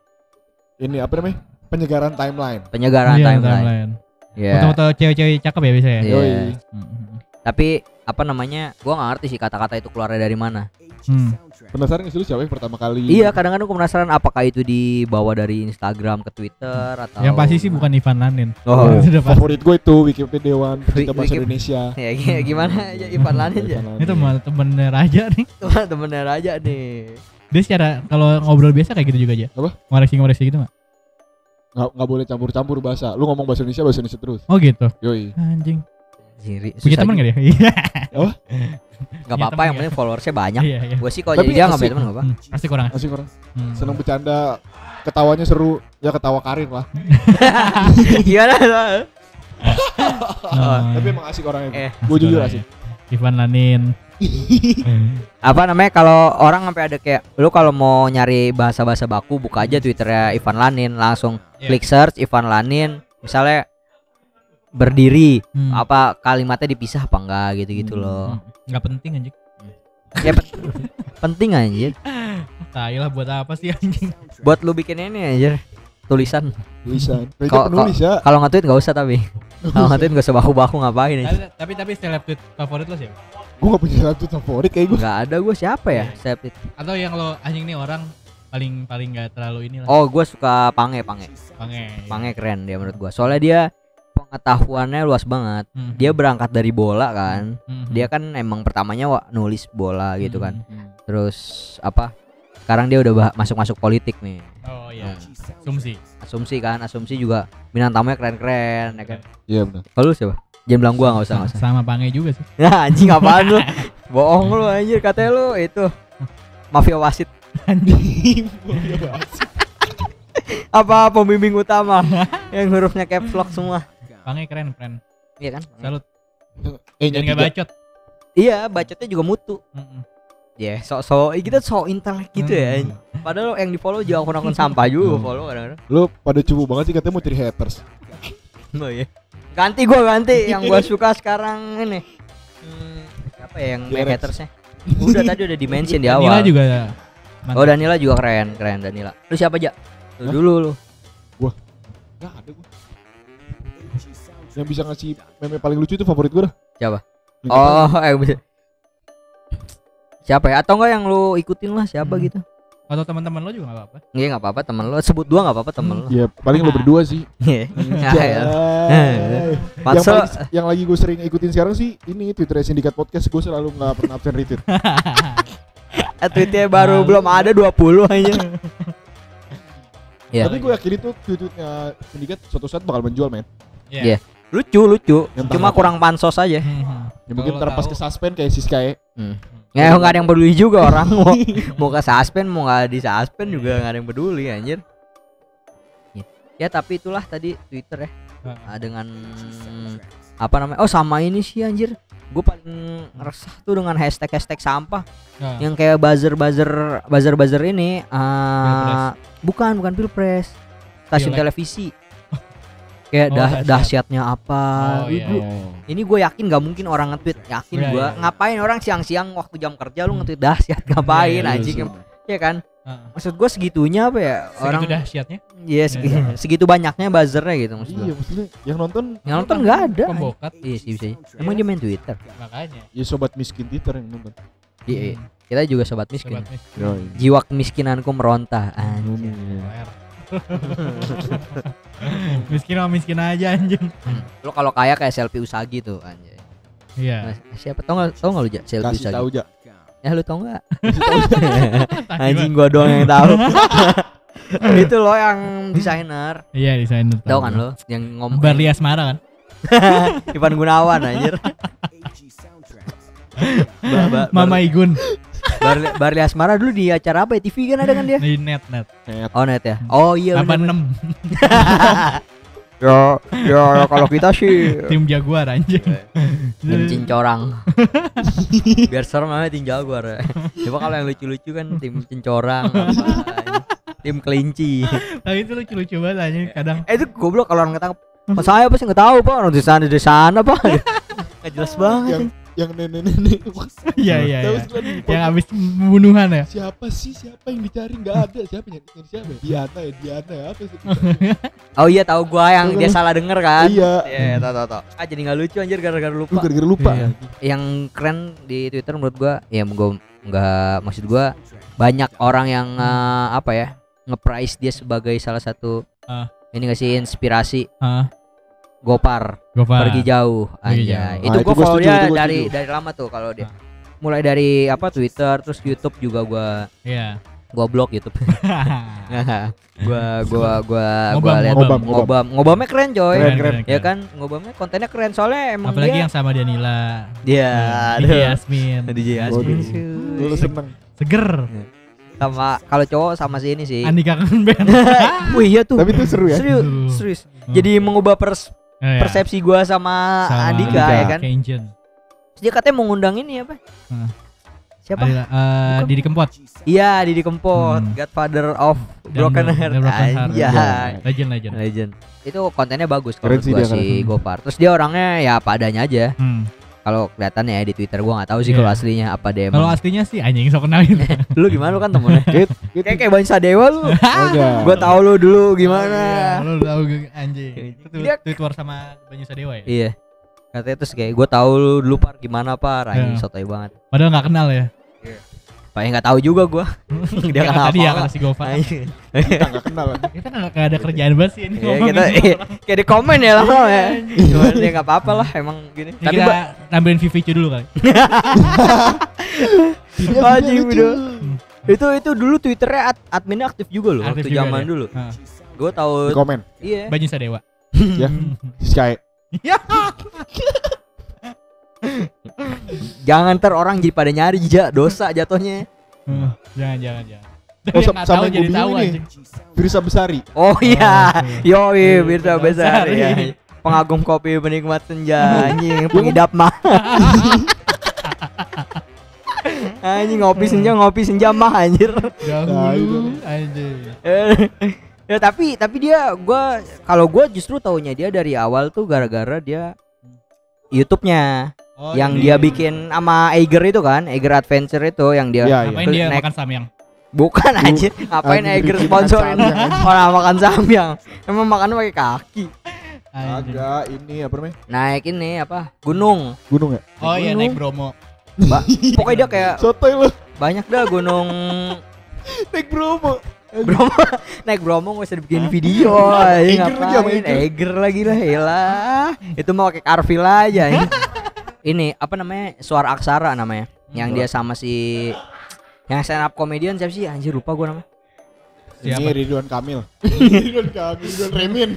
[0.74, 1.36] Ini apa namanya?
[1.74, 2.62] Penyegaran timeline.
[2.68, 3.90] Penyegaran Iya, timeline.
[4.34, 4.52] Ya.
[4.58, 6.00] Foto-foto cewek-cewek cakep ya biasanya.
[6.00, 6.14] Iya.
[6.14, 6.30] Yoi.
[6.70, 7.18] Hmm.
[7.42, 7.68] Tapi
[8.04, 8.72] apa namanya?
[8.80, 10.70] Gua nggak ngerti sih kata-kata itu keluarnya dari mana.
[11.04, 11.36] Hmm.
[11.68, 13.04] Penasaran sih lu siapa yang pertama kali?
[13.04, 17.68] Iya, kadang-kadang gua penasaran apakah itu dibawa dari Instagram ke Twitter atau Yang pasti sih
[17.68, 18.50] bukan Ivan Lanin.
[18.64, 18.88] Oh.
[18.96, 19.20] Pasti.
[19.20, 21.82] Favorit gue itu Wikipediawan pecinta Wiki- bahasa Indonesia.
[22.00, 23.76] Ya gi- gimana aja Ivan Lanin aja.
[23.76, 24.00] Ivan Lanin.
[24.00, 25.44] Itu malah temennya Raja nih.
[25.60, 26.86] Tuh temennya Raja nih.
[27.52, 29.46] Dia secara kalau ngobrol biasa kayak gitu juga aja.
[29.52, 29.70] Apa?
[29.88, 30.70] Ngoreksi-ngoreksi gitu mah.
[31.74, 33.12] Nggak nggak boleh campur-campur bahasa.
[33.18, 34.40] Lu ngomong bahasa Indonesia bahasa Indonesia terus.
[34.46, 34.86] Oh gitu.
[35.02, 35.34] Yoi.
[35.34, 35.82] Anjing.
[36.38, 36.70] Siri.
[36.76, 37.36] Punya teman enggak dia?
[38.14, 38.30] Iya.
[39.26, 39.78] Gak apa-apa yang ya?
[39.82, 40.62] penting followersnya banyak.
[40.62, 40.96] Iya, iya.
[40.96, 41.82] Gue sih kalau Tapi jadi dia nggak asik.
[41.82, 42.22] punya teman nggak apa.
[42.22, 42.86] Hmm, Pasti kurang.
[42.94, 43.28] Asik orang.
[43.58, 43.72] Hmm.
[43.74, 44.40] Seneng bercanda.
[45.02, 45.72] Ketawanya seru.
[45.98, 46.86] Ya ketawa karir lah.
[48.28, 48.54] Gimana?
[48.60, 48.94] Nah,
[50.94, 51.70] Tapi emang asik orangnya.
[51.74, 52.62] Eh, gue jujur asik.
[53.10, 53.82] Ivan Lanin.
[55.44, 59.76] apa namanya kalau orang sampai ada kayak lu kalau mau nyari bahasa-bahasa baku buka aja
[59.76, 61.68] twitternya Ivan Lanin langsung Iya.
[61.68, 63.64] klik search Ivan Lanin misalnya
[64.68, 65.70] berdiri Hmm.
[65.72, 68.02] apa kalimatnya dipisah apa enggak gitu-gitu Hmm.
[68.02, 68.26] loh
[68.64, 69.34] Nggak penting anjing.
[70.16, 70.52] ya pen-
[71.22, 71.92] penting anjir
[72.70, 74.10] Tai lah buat apa sih anjing?
[74.40, 75.52] buat lu bikin ini anjir
[76.04, 76.50] tulisan
[76.82, 77.30] Tulisan.
[77.40, 78.20] Kalau- penulis ya.
[78.20, 79.16] kalau nge-tweet nggak usah tapi
[79.72, 83.16] kalau nge-tweet nggak usah baku-baku ngapain Tapi tapi, tapi seleb tweet favorit lo siapa?
[83.56, 84.98] Gue gak punya satu favorit kayak gue.
[84.98, 88.02] nggak ada gue siapa ya saya tweet Atau yang lo anjing nih orang
[88.46, 89.88] paling paling nggak terlalu ini lah.
[89.88, 92.06] oh gue suka pange pange Pange.
[92.06, 93.60] pange keren dia menurut gue soalnya dia
[94.14, 95.94] pengetahuannya luas banget Hmm.
[95.94, 97.86] dia berangkat dari bola kan Hmm.
[97.88, 100.94] dia kan emang pertamanya wa- nulis bola gitu kan Hmm.
[101.02, 101.36] terus
[101.80, 102.14] apa
[102.60, 105.10] sekarang dia udah bah- masuk-masuk politik nih Oh iya.
[105.10, 105.34] Hmm.
[105.60, 105.92] Asumsi.
[106.20, 109.82] asumsi kan asumsi juga bintang tamunya keren-keren ya kan Iya benar.
[109.88, 112.44] kalau lu siapa jangan bilang gua nggak usah nggak usah Sama Pange juga sih.
[112.56, 113.58] ya anjing apaan lu
[114.14, 115.84] bohong lu anjir katanya lu itu
[116.68, 117.28] mafia wasit
[120.70, 122.02] apa pembimbing utama
[122.50, 123.86] yang hurufnya caps lock semua
[124.20, 124.92] Pange keren keren.
[125.36, 126.02] iya kan Salut.
[126.96, 127.46] Eh Dan nyati nggak gak?
[127.46, 127.68] bacot.
[128.34, 129.56] iya bacotnya juga mutu
[130.54, 132.82] ya so so kita so intelek gitu ya
[133.20, 135.22] padahal yang di follow juga akun-akun sampah juga Hmm.
[135.22, 137.74] follow kadang-kadang Lu pada cupu banget sih katanya mau cari haters.
[138.74, 139.06] Oh iya.
[139.54, 142.00] Ganti gua ganti yang gua suka sekarang ini.
[142.60, 144.48] Hmm, siapa ya yang main hatersnya?
[144.96, 146.44] Udah tadi udah dimention di Danila awal.
[146.44, 146.62] juga.
[147.50, 149.14] Oh Danila juga keren, keren Danila.
[149.26, 149.70] Lu siapa aja?
[150.18, 150.32] Lu Hah?
[150.32, 150.72] dulu lu.
[152.18, 152.66] Gak ada gue.
[154.54, 155.08] Yang bisa ngasih
[155.38, 156.52] meme paling lucu itu favorit gue dah.
[156.78, 156.98] Siapa?
[157.46, 158.38] Oh, eh bisa.
[160.24, 160.64] Siapa ya?
[160.64, 162.22] Atau enggak yang lu ikutin lah siapa Hmm.
[162.22, 162.38] gitu?
[162.84, 163.98] Atau teman-teman lo juga nggak apa-apa.
[164.12, 164.96] Iya enggak apa-apa temen lu.
[165.00, 166.08] Sebut dua enggak apa-apa temen lu.
[166.12, 167.24] Ya paling lo berdua sih.
[167.40, 167.72] Iya.
[167.72, 168.28] Anjay.
[168.28, 168.42] ya.
[169.80, 170.04] yang, paling,
[170.52, 174.14] yang lagi gue sering ikutin sekarang sih ini Twitter Sindikat Podcast gue selalu nggak pernah
[174.20, 174.60] absen retweet.
[176.34, 177.72] tweetnya baru belum ada 20
[178.08, 178.34] aja.
[180.34, 180.50] Iya.
[180.50, 181.70] Tapi gue yakin itu tweet-tweetnya
[182.10, 183.46] Sindikat suatu saat bakal menjual men.
[183.88, 184.18] Iya.
[184.50, 185.18] Lucu lucu.
[185.38, 186.60] Yang Cuma kurang pansos aja.
[186.60, 187.08] Hmm.
[187.24, 189.00] Ya mungkin ntar pas ke suspend kayak Siskae.
[189.16, 189.40] Hmm.
[189.74, 191.34] Ya nggak ada yang peduli juga orang mau
[191.78, 194.78] mau ke suspend mau nggak di suspend juga nggak ada yang peduli anjir.
[196.14, 196.22] Ya,
[196.56, 198.10] ya tapi itulah tadi Twitter ya
[198.44, 199.08] Ah, dengan
[200.36, 200.78] apa namanya?
[200.78, 201.96] Oh sama ini sih anjir.
[202.28, 205.02] Gue paling resah tuh dengan hashtag hashtag sampah
[205.34, 206.70] Nah, yang kayak buzzer buzzer
[207.06, 208.06] buzzer buzzer ini.
[208.08, 209.10] ah,
[209.40, 210.54] bukan bukan pilpres,
[211.08, 211.40] stasiun Pileg.
[211.40, 211.90] televisi.
[213.14, 213.64] Kayak Oh, dah dahsyat.
[213.64, 214.62] dahsyatnya apa?
[214.98, 215.70] Oh, iya, lu- iya.
[215.86, 218.18] Ini gue yakin gak mungkin orang nge-tweet Yakin Iya, gue iya, iya.
[218.18, 221.76] Ngapain orang siang-siang waktu jam kerja lu nge-tweet dahsyat Ngapain Iya, iya, anjing
[222.24, 222.56] Ya kan.
[222.84, 225.38] Maksud gue segitunya apa ya Segitu Orang dahsyatnya.
[225.62, 229.78] Iya segi- segitu banyaknya buzzernya gitu maksud Iya gue maksudnya yang nonton Yang nonton gak
[229.86, 231.06] ada Pembokat Iya sih bisa
[231.36, 232.80] Emang dia main Twitter makanya.
[232.90, 234.32] ya sobat miskin Twitter yang nonton.
[234.84, 235.16] Iya iya.
[235.44, 237.08] Kita juga sobat miskin Sobat miskin.
[237.14, 239.88] Jiwa kemiskinanku meronta anjing OR.
[242.52, 243.84] miskin sama miskin aja anjing.
[244.42, 246.32] Lo kalau kaya kayak selfie usagi tuh anjing
[246.94, 247.18] Iya.
[247.26, 249.42] Nah, Siapa tau gak, tau gak lu Ja selfie Kasih usagi tahu aja.
[250.04, 250.62] Ya lu tau gak
[252.22, 252.56] Anjing mah.
[252.56, 253.32] gua doang yang tahu
[254.78, 255.38] Itu lo yang
[255.74, 257.18] desainer Iya desainer.
[257.24, 259.18] Tahu kan lo yang ngomong Barli Asmara kan?
[260.36, 261.40] Ivan Gunawan anjir.
[263.80, 264.94] Ba- ba- Mama Igun
[265.60, 267.40] Barli, Barli Asmara dulu di acara apa ya?
[267.42, 268.18] TV kan ada kan dia?
[268.18, 268.86] di net net.
[269.30, 269.76] Oh net ya.
[269.86, 270.88] Oh iya Apa enam
[272.74, 275.80] Ya, ya kalau kita sih tim Jaguar anjing.
[276.58, 277.54] tim cincorang.
[278.92, 280.04] Biar serem namanya tim jaguar.
[280.04, 280.18] ya.
[280.68, 282.68] Coba kalau yang lucu-lucu kan tim cincorang.
[282.68, 282.82] apa,
[284.02, 284.84] tim kelinci.
[285.16, 286.78] Tapi itu lucu-lucu banget anjing kadang.
[286.84, 287.98] Eh itu goblok kalau orang ketangkep.
[288.26, 290.60] Mas saya apa sih nggak tahu pak orang di sana di sana pak.
[291.40, 292.18] Nggak jelas banget.
[292.20, 293.40] Yang yang nenek-nenek.
[293.94, 294.62] Iya iya iya.
[295.02, 296.44] Yang habis pembunuhan ya.
[296.44, 299.38] siapa sih siapa yang dicari nggak ada siapa yang nyari siapa ya?
[299.40, 300.78] Diana ya Diana ya apa sih
[301.80, 303.66] Oh iya tahu gua yang dia salah denger kan.
[303.66, 304.82] iya Iya tahu tahu tahu.
[304.94, 306.38] Ah jadi nggak lucu anjir gara-gara lu lupa.
[306.38, 307.08] gara-gara lupa Iya.
[307.44, 309.88] yang keren di Twitter menurut gua ya gua
[310.20, 311.34] nggak maksud gua
[311.74, 313.68] banyak orang yang eh, apa ya
[314.04, 316.28] nge-price dia sebagai salah satu Ah.
[316.50, 318.06] ini nggak sih inspirasi Ah,
[318.84, 319.80] Gopar Gopar.
[319.82, 321.16] pergi jauh Pergi aja jauh.
[321.18, 322.52] itu Ah, gua itu gua follow setuju, dia itu gua dari setuju.
[322.52, 323.52] dari lama tuh kalau dia Ah.
[323.98, 326.48] mulai dari apa Twitter terus YouTube juga gua
[326.82, 327.16] Iya.
[327.50, 328.12] gua blog YouTube
[329.80, 333.54] gua gua gua Ngobam, gua lihat ngobam, ngobam ngobamnya keren coy Keren, keren.
[333.64, 337.10] ya kan ngobamnya kontennya keren soalnya emang Apalagi dia yang sama Danila.
[337.24, 337.50] dia
[337.98, 338.80] DJ Yasmin.
[338.86, 339.08] DJ.
[339.18, 339.58] Yasmin
[340.20, 341.26] lu seneng Seger.
[342.14, 344.66] sama kalau cowok sama si ini sih Andika kan band.
[345.36, 346.62] Wih iya tuh tapi itu seru ya serius
[346.92, 347.52] serius Hmm.
[347.52, 349.00] jadi mengubah pers- Oh, iya.
[349.00, 350.84] persepsi gua sama, Sama Andika, Andika.
[350.90, 351.62] ya kan Kenjen.
[352.30, 353.54] Terus dia katanya mau ngundang ini apa
[353.86, 354.08] Hmm.
[354.80, 356.28] siapa Adila, eh, Didi Kempot.
[356.64, 357.94] iya Didi Kempot Hmm.
[357.94, 360.28] Godfather of Dan Broken Heart Broken Heart.
[360.28, 360.90] Anjay.
[361.02, 361.52] Legend legend.
[361.54, 361.90] legend
[362.22, 364.06] itu kontennya bagus kalau sih gua dia, si keren.
[364.06, 366.44] Gopar terus dia orangnya ya apa adanya aja Hmm.
[366.84, 368.58] Kalau kelihatannya ya di Twitter gua nggak tahu sih Iya.
[368.60, 371.00] kalau aslinya apa dia Kalau aslinya sih anjing sok kenalin.
[371.40, 372.82] lu gimana lu kan temennya Kit, kit.
[372.82, 374.54] kayak kayak Bani Sadewa lu Enggak.
[374.62, 377.52] gua tahu lu dulu gimana Iya, Lu tahu gue, anjing.
[377.80, 379.64] Itu Dia- tweet war sama Banyu Sadewa ya.
[379.64, 379.90] iya
[380.50, 383.18] katanya terus kayak gua tahu lu dulu par gimana par anjing Iya.
[383.18, 384.66] sotoy banget Padahal nggak kenal ya.
[385.74, 386.66] Pak nggak tahu juga gua.
[387.26, 387.66] dia Kayak kenapa?
[387.66, 388.46] tadi ya kata si Gofar.
[388.48, 388.86] Anjing.
[389.10, 391.54] kita nggak kenal kan Kita nggak nggak ada kerjaan banget sih ini.
[391.54, 393.86] Iya, ngomongin kita iya, kayak di komen ya lama ya.
[394.06, 395.90] Cuman ya nggak apa-apa lah emang gini.
[395.92, 397.66] Ya, Tapi kita ba- nambahin VVC dulu kali.
[399.98, 400.78] Dia Anjing, lucu.
[400.78, 400.94] udah.
[401.64, 404.70] itu itu dulu Twitternya ad, adminnya aktif juga loh Aktif waktu juga zaman dia.
[404.70, 404.86] dulu.
[405.54, 406.86] Gue tahu di komen iya.
[406.86, 407.42] Banyu Sadewa.
[407.98, 408.08] ya
[408.62, 408.94] Sky
[413.08, 415.68] Jangan ter orang jadi pada nyari ja, dosa jatuhnya.
[416.04, 416.30] Heeh.
[416.56, 417.32] Jangan jangan jangan.
[417.64, 419.02] Oh, sama yang jadi tahu bingung nih.
[419.56, 421.16] Firsa Besari Oh iya.
[421.40, 423.00] Yo Iya, besar Besari.
[423.00, 423.10] ya.
[423.64, 426.52] Pengagum kopi penikmat senja anjing pengidap mah.
[429.80, 431.88] anjing ngopi senja ngopi senja mah anjir.
[431.96, 432.92] Nah, itu.
[432.92, 433.76] Dahulu anjing.
[434.04, 434.52] Eh,
[435.16, 439.72] ya tapi tapi dia gua kalau gua justru taunya dia dari awal tuh gara-gara dia
[440.68, 442.22] YouTube-nya Oh, yang ini.
[442.22, 445.60] dia bikin sama Eiger itu kan, Eiger Adventure itu yang dia Iya, iya.
[445.68, 446.64] Ngapain dia naik- makan samyang?
[447.10, 450.90] bukan anjir, ngapain Eiger sponsorin makan samyang, orang makan samyang.
[451.24, 452.44] Emang makannya pakai kaki.
[453.08, 455.70] Agak ini apa namanya Naik ini apa?
[455.78, 456.34] Gunung.
[456.44, 457.94] gunung ya Oh iya naik Bromo.
[458.36, 461.30] Ba- pokoknya dia kayak sotoy lu banyak dah gunung
[462.50, 463.22] naik Bromo
[463.56, 463.94] Bromo
[464.46, 467.38] naik Bromo nggak usah dibikin video aja Eiger lagi sama ngapain Eiger.
[467.40, 470.86] Eiger lagi lah elah itu mau pakai Carvil aja ini.
[471.64, 475.08] ini apa namanya suara aksara namanya yang dia sama si
[475.88, 477.08] yang stand up comedian siapa sih?
[477.08, 477.88] Anjir lupa gua namanya.
[478.84, 479.00] Siapa?
[479.00, 479.80] ini Ridwan Kamil.
[480.44, 481.70] Ridwan Kamil Ridwan Remin.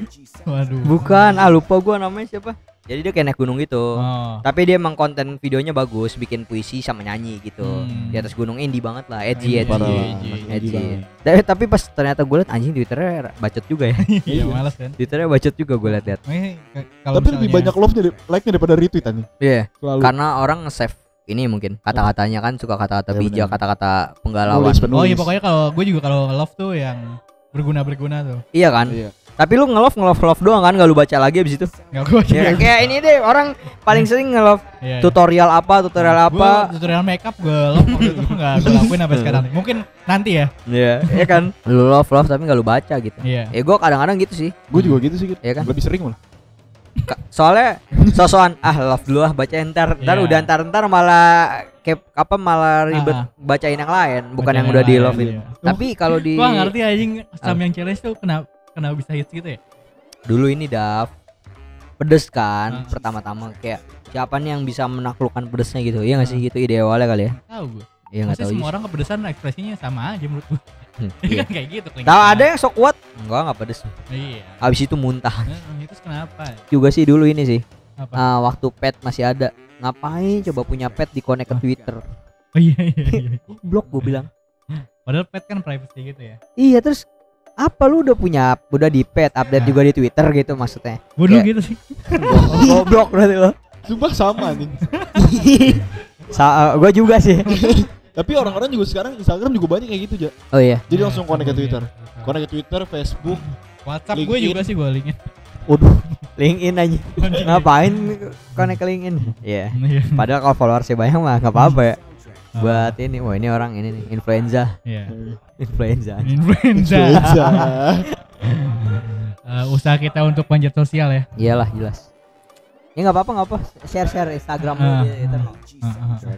[0.43, 0.83] Waduh.
[0.83, 2.55] bukan ah lupa gua namanya siapa
[2.87, 3.99] Jadi dia kayak naik gunung gitu.
[3.99, 4.39] Oh.
[4.39, 7.83] Tapi dia emang konten videonya bagus, bikin puisi sama nyanyi gitu.
[7.83, 8.07] Hmm.
[8.09, 9.75] Di atas gunung indie banget lah, edgy edgy.
[9.75, 10.85] Edgy, Edgy.
[11.19, 13.97] Tapi, tapi pas ternyata gue liat anjing Twitternya bacot juga ya.
[14.39, 14.89] Iya, males kan.
[14.95, 16.21] Twitternya bacot juga gue liat-liat.
[16.23, 19.27] Tapi lebih misalnya- banyak love-nya dari- like-nya daripada retweet anjing.
[19.37, 19.99] Iya, Selalu.
[19.99, 20.95] karena orang nge-save
[21.27, 23.91] ini mungkin kata-katanya kan suka kata-kata Iya, bijak, kata-kata
[24.23, 24.71] penggalauan.
[24.71, 24.95] Penulis.
[24.95, 27.19] Oh iya pokoknya kalau gue juga kalau love tuh yang
[27.51, 28.39] berguna-berguna tuh.
[28.55, 28.87] Iya kan?
[28.87, 29.09] Iya.
[29.37, 31.67] Tapi lu nge-love nge-love love doang kan, gak lu baca lagi abis itu.
[31.87, 34.99] Enggak gue Ya, kayak ini deh orang paling sering nge-love Iya, iya.
[34.99, 36.49] tutorial apa, tutorial Gua apa.
[36.73, 39.43] tutorial makeup gue love itu nggak gue lakuin sampai sekarang.
[39.51, 40.45] Mungkin nanti ya.
[40.65, 41.53] Iya, iya kan?
[41.69, 43.19] Lu love love tapi gak lu baca gitu.
[43.21, 43.45] Iya.
[43.47, 44.49] Ya gua kadang-kadang gitu sih.
[44.67, 45.27] Gue juga gitu sih.
[45.29, 45.39] Git.
[45.39, 45.63] Iya kan?
[45.63, 46.19] Lebih sering malah.
[46.99, 47.77] Ka- Soalnya
[48.11, 50.25] sosokan ah love dulu ah baca ntar ntar Iya.
[50.25, 51.29] udah ntar ntar malah
[51.79, 53.37] kayak apa malah ribet Ah, ah.
[53.37, 55.45] bacain yang lain bukan Bacain yang yang udah di love iya.
[55.61, 59.49] Tapi kalau di Gua ngerti anjing Sam yang challenge tuh kenapa kenapa bisa hits gitu
[59.49, 59.59] ya?
[60.23, 61.09] dulu ini Dav
[61.95, 62.85] pedes kan Ah.
[62.85, 67.07] pertama-tama kayak siapa nih yang bisa menaklukkan pedesnya gitu iya nggak sih gitu ide awalnya
[67.07, 67.85] kali ya Tahu gue.
[68.07, 70.61] iya nggak tahu semua orang kepedesan ekspresinya sama aja menurut gue.
[70.97, 71.37] Hmm, Iya iya.
[71.39, 71.87] kan kayak gitu.
[71.99, 74.41] tahu ada yang sok kuat enggak nggak pedes Iya.
[74.59, 76.43] abis itu muntah Heeh, itu kenapa?
[76.69, 77.61] juga sih dulu ini sih
[77.95, 78.13] Apa?
[78.13, 81.59] ah, waktu pet masih ada ngapain coba punya pet di connect ke Ah.
[81.59, 81.95] Twitter
[82.47, 83.29] Oh iya iya iya.
[83.69, 84.27] blok gue bilang
[85.01, 86.35] Padahal pet kan privacy gitu ya.
[86.53, 87.07] iya terus
[87.57, 89.67] apa lu udah punya udah di pet update Nah.
[89.67, 91.75] juga di Twitter gitu maksudnya Kayak- gitu sih.
[92.69, 93.51] goblok berarti lo
[93.81, 94.67] Sumpah sama anjing.
[96.29, 97.39] Sa gue juga sih
[98.17, 100.31] Tapi orang-orang juga sekarang Instagram juga banyak kayak gitu, Ja.
[100.49, 101.59] oh iya Jadi langsung connect ke Iya.
[101.59, 101.81] Twitter.
[102.21, 103.39] Connect ke Twitter, Facebook.
[103.81, 105.15] WhatsApp gue juga sih gue linknya.
[105.63, 105.93] Waduh,
[106.35, 106.99] LinkedIn aja.
[107.45, 107.93] Ngapain
[108.51, 109.15] connect ke LinkedIn?
[109.39, 109.69] Iya.
[109.71, 110.01] Iya.
[110.11, 111.95] Padahal kalau followersnya banyak mah nggak apa-apa ya.
[112.57, 115.07] Buat ini, wah ini orang ini nih influenza, Iya.
[115.63, 116.15] influenza.
[116.19, 116.97] Influenza.
[116.97, 117.45] Influenza.
[119.47, 121.23] Eh, usaha kita untuk panjat sosial ya.
[121.33, 122.11] Iyalah jelas.
[122.91, 123.57] Ya nggak apa-apa nggak apa.
[123.85, 125.39] Share share Instagram Ah, di Twitter.
[125.39, 126.37] ah, ah, ah.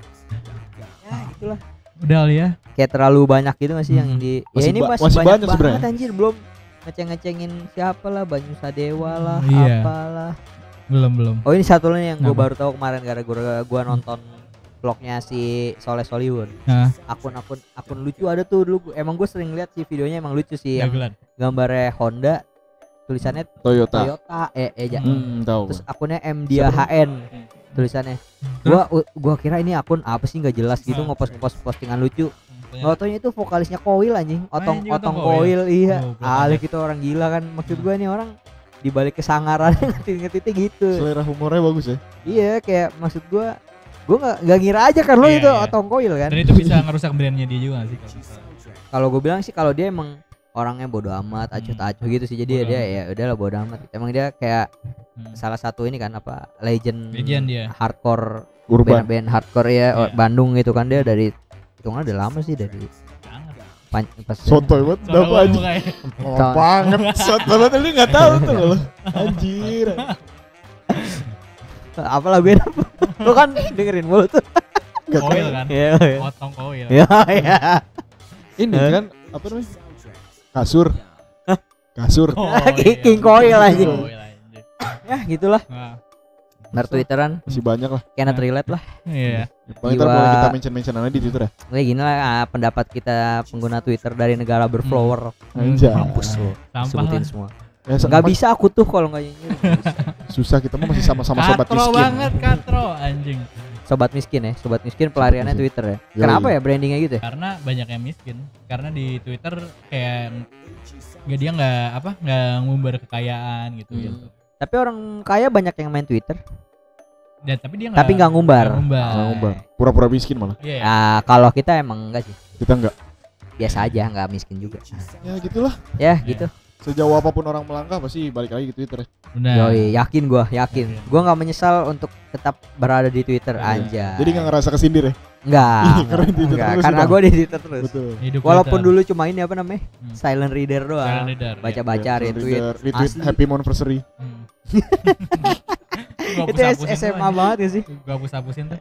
[1.02, 1.60] Ya itulah.
[2.00, 2.48] Udah ya.
[2.72, 4.22] Kayak terlalu banyak gitu nggak sih yang Hmm.
[4.22, 4.46] di?
[4.46, 5.90] Masih ya ini masih, masih banyak, banyak banget sebenarnya.
[5.90, 6.36] anjir belum
[6.80, 9.76] ngeceng-ngecengin siapa lah Banyu Sadewa lah Iya.
[9.80, 10.32] apalah
[10.86, 11.36] Belum belum.
[11.44, 14.18] oh ini satu lagi yang gue baru tahu kemarin gara-gara gue nonton
[14.80, 15.42] vlognya si
[15.76, 16.48] Soleh Solihun.
[16.64, 18.92] Nah, akun-akun akun lucu ada tuh dulu.
[18.94, 20.92] Emang gue sering lihat sih videonya emang lucu sih yang
[21.36, 22.48] gambarnya Honda
[23.06, 24.06] tulisannya Toyota.
[24.06, 25.64] Toyota eh eh ja- Hmm, tahu.
[25.68, 27.10] terus akunnya M dia HN
[27.72, 28.16] tulisannya.
[28.62, 30.38] Gua gua kira ini akun apa sih?
[30.38, 32.30] Nggak jelas gitu ngepost ngepost postingan lucu.
[32.70, 34.46] Nggak taunya itu vokalisnya Koil anjing.
[34.48, 35.60] Otong Anjing, otong Otong Koil.
[35.60, 35.98] Koil iya.
[36.00, 37.44] Goblok alik itu orang gila kan.
[37.50, 38.30] Maksud gua nih orang
[38.80, 40.90] dibalik kesangaran ngetit-ngetitnya gitu.
[40.96, 41.98] Selera humornya bagus ya.
[42.24, 43.58] iya kayak maksud gua
[44.10, 45.64] gua nggak nggak ngira aja kan lo Iya, itu iya.
[45.64, 48.00] otong Koil kan Dan itu bisa ngerusak brandnya dia juga gak sih
[48.90, 50.18] kalau gue bilang sih kalau dia emang
[50.52, 51.88] orangnya bodoh amat acuh Hmm.
[51.88, 52.90] acuh gitu sih jadi ya Bodo dia amat.
[52.90, 54.66] ya udahlah bodoh amat emang dia kayak
[55.14, 55.34] Hmm.
[55.34, 57.64] salah satu ini kan apa legend, Legend dia.
[57.72, 59.04] hardcore Urban.
[59.04, 60.06] band-band hardcore ya Iya.
[60.12, 61.30] Bandung gitu kan dia dari
[61.76, 62.82] hitungan udah lama sih dari
[63.88, 65.02] pan, pas Sotoy banget.
[65.08, 65.66] Lu anjing?
[66.22, 67.00] Oh, Tahun- banget.
[67.16, 68.76] Sotoy banget lu enggak tahu tuh lo.
[69.12, 69.88] Anjir.
[72.02, 72.64] apalah beda
[73.20, 74.44] lu kan dengerin mulu tuh
[75.10, 75.66] Koil kan.
[75.68, 76.86] ya ya Potong koil.
[76.88, 77.58] ya ya
[78.56, 78.90] Ini Hah?
[78.92, 79.70] kan apa namanya?
[80.52, 80.88] Kasur.
[81.92, 82.30] Kasur.
[82.38, 82.94] Koil.
[83.00, 83.90] King Koil anjing.
[85.04, 85.98] ya gitulah Nah,
[86.70, 88.02] ntar twitteran Masih banyak lah.
[88.14, 89.50] cannot relate lah Iya.
[89.76, 91.50] Paling ntar boleh kita mention-mention aja di Twitter ya.
[91.66, 95.90] kayak gini lah ah, pendapat kita pengguna Twitter dari negara berflower Anjay.
[95.90, 97.26] mampus lo Sampah sebutin lah.
[97.26, 97.48] semua
[97.90, 99.52] Ya, sa- nggak bisa aku tuh kalau nggak nyinyir
[100.36, 101.98] Susah kita mah masih sama-sama sobat Katro miskin.
[101.98, 103.40] banget katro anjing.
[103.82, 105.62] sobat miskin ya sobat miskin pelariannya miskin.
[105.66, 106.22] Twitter ya Yoi.
[106.22, 108.38] kenapa ya brandingnya gitu ya Karena banyak yang miskin.
[108.64, 109.54] Karena di Twitter
[109.90, 110.22] kayak
[111.20, 114.04] nggak dia nggak apa nggak ngumbar kekayaan gitu Hmm.
[114.04, 114.26] gitu.
[114.56, 116.38] tapi orang kaya banyak yang main Twitter
[117.40, 119.14] Dan tapi dia nggak tapi nggak ngumbar nggak ngumbar.
[119.26, 119.54] Ngumbar.
[119.74, 120.58] Pura-pura miskin malah.
[120.60, 120.76] Iya.
[120.76, 120.82] ya.
[120.84, 122.94] nah kalau kita emang enggak sih Kita enggak.
[123.56, 124.78] biasa aja nggak miskin juga
[125.20, 125.74] Ya gitulah.
[125.96, 126.28] ya Iya.
[126.28, 126.46] gitu
[126.80, 129.00] Sejauh apa pun orang melangkah pasti balik lagi ke Twitter.
[129.00, 129.08] ya.
[129.30, 129.56] Benar.
[129.68, 131.06] Yoi, yakin gua yakin Yakin.
[131.06, 133.68] gua nggak menyesal untuk tetap berada di Twitter Iya.
[133.78, 135.14] aja Jadi nggak ngerasa kesindir ya.
[135.40, 138.12] enggak Karena di Twitter enggak terus karena gua di Twitter terus Betul.
[138.18, 138.96] Hidup walaupun Twitter.
[138.96, 140.16] dulu cuma ini apa namanya Hmm.
[140.16, 141.62] silent reader doang Silent reader, iya.
[141.62, 144.00] baca-baca Ya, retweet retweet, happy anniversary.
[144.16, 144.42] Hmm.
[146.48, 146.60] Itu
[146.90, 148.80] SMA banget ya sih Gua hapus-hapusin tuh.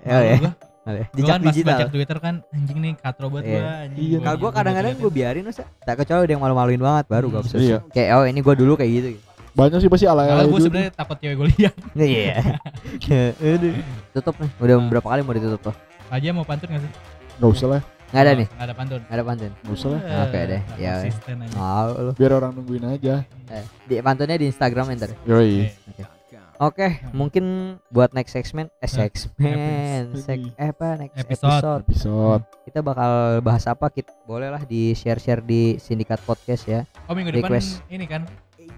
[0.88, 1.04] Iya.
[1.04, 3.58] Gua, Oke, gua jejak kan pas digital baca Twitter kan anjing nih katro banget Iya.
[3.58, 4.00] gua anjing.
[4.02, 4.18] Iya.
[4.18, 7.48] Kalau gua kadang-kadang gua biarin masa tak kecuali ada yang malu-maluin banget baru gua Hmm.
[7.48, 7.60] hapus.
[7.60, 7.78] Iya.
[7.88, 9.08] Kayak oh ini gua dulu kayak gitu.
[9.50, 10.64] Banyak sih pasti Kalau ala-ala gua dulu.
[10.64, 11.74] sebenarnya takut cewek gua lihat.
[11.94, 12.34] Iya.
[13.54, 13.72] Aduh.
[14.12, 14.50] Tutup nih.
[14.58, 15.74] Udah berapa kali mau ditutup tuh?
[16.08, 16.92] Aja mau pantun gak sih?
[17.36, 17.82] Nggak usah lah.
[18.08, 18.48] Enggak ada nih.
[18.48, 19.00] Nggak ada pantun.
[19.04, 19.52] Nggak ada pantun.
[19.52, 20.00] Nggak usah lah.
[20.24, 20.92] Oke deh, ya.
[21.52, 22.10] Mau lu.
[22.16, 23.14] Biar orang nungguin aja.
[23.52, 25.12] Eh, di pantunnya di Instagram ntar.
[25.12, 26.16] Oke.
[26.58, 27.44] Oke, mungkin
[27.88, 30.18] buat next segment, eh segment, episode.
[30.18, 31.54] seg, eh apa next Episode.
[31.54, 31.82] episode.
[31.86, 32.42] Episode.
[32.66, 33.86] Kita bakal bahas apa?
[33.86, 36.82] Kita boleh lah di share-share di sindikat podcast ya.
[37.06, 37.86] Oh minggu depan Request.
[37.86, 38.26] ini kan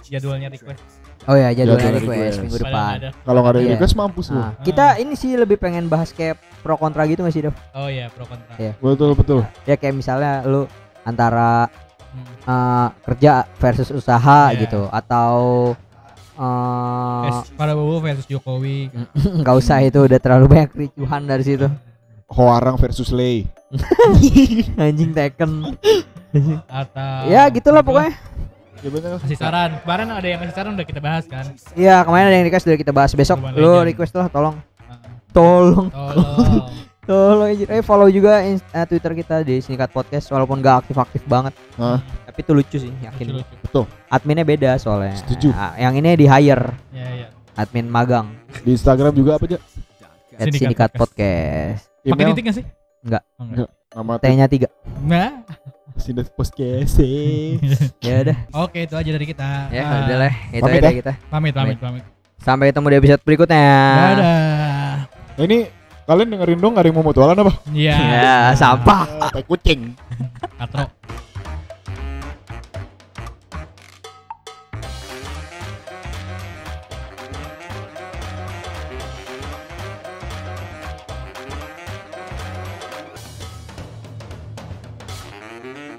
[0.03, 0.85] jadwalnya request.
[1.25, 2.37] Oh ya, jadwalnya Jadwal request request.
[2.39, 2.97] minggu Padahal depan.
[3.01, 3.13] nggak.
[3.25, 3.71] Kalau nggak ada Iya.
[3.73, 4.37] request mampus lu.
[4.37, 7.57] Nah, kita ini sih lebih pengen bahas kayak pro kontra gitu gak sih, Dev?
[7.73, 8.53] Oh iya pro kontra.
[8.55, 8.77] Iya.
[8.77, 9.41] Betul betul.
[9.65, 10.69] Ya kayak misalnya lu
[11.01, 11.65] antara
[12.11, 12.27] Hmm.
[12.45, 14.61] eh, kerja versus usaha Iya.
[14.61, 15.33] gitu atau
[16.41, 18.89] Versus Prabowo versus Jokowi.
[19.41, 21.69] nggak usah itu udah terlalu banyak kericuhan dari situ.
[22.31, 23.45] Hoarang versus Lei.
[24.81, 25.77] Anjing Tekken.
[26.65, 28.15] atau ya gitulah pokoknya.
[28.81, 29.21] Ya bener.
[29.21, 31.45] kasih saran kemarin ada yang kasih saran udah kita bahas kan
[31.77, 33.37] Iya, kemarin ada yang request udah kita bahas besok.
[33.53, 33.87] Lu Legend.
[33.93, 34.57] request lah tolong.
[34.81, 34.97] Ah,
[35.31, 35.87] Tolong.
[35.93, 36.65] tolong
[37.11, 37.49] Tolong.
[37.67, 41.53] Eh follow juga eh, Twitter kita di Singkat Podcast walaupun gak aktif-aktif banget.
[42.41, 43.25] Tapi itu lucu sih, yakin.
[43.37, 43.81] lucu-lucu.
[44.09, 45.13] Adminnya beda soalnya.
[45.15, 45.53] Setuju.
[45.53, 48.33] Ah, yang ini di hire ya ya admin magang.
[48.59, 49.59] Di Instagram juga apa aja?
[50.33, 51.85] At Sindikat Sindikat Podcast.
[51.85, 52.09] Podcast.
[52.09, 52.65] pakai titik gak sih
[53.03, 53.23] Enggak.
[53.35, 53.69] Oh, enggak.
[53.93, 54.69] nama T-nya tiga.
[54.99, 55.45] nah
[55.95, 56.97] Sindikat Podcast.
[58.01, 58.37] Ya udah.
[58.57, 60.33] oke itu aja dari kita Ya Ah, udah lah.
[60.49, 60.91] Itu aja ya.
[60.97, 61.13] kita.
[61.29, 62.03] pamit pamit pamit
[62.39, 63.69] Sampai ketemu di episode berikutnya.
[64.11, 64.97] dadah
[65.39, 65.69] ini
[66.03, 67.53] kalian dengerin dong gak ada yang mau mutualan apa?
[67.71, 69.05] iya Ya, sampah.
[69.21, 69.93] Ah, tai kucing.
[70.57, 70.89] katro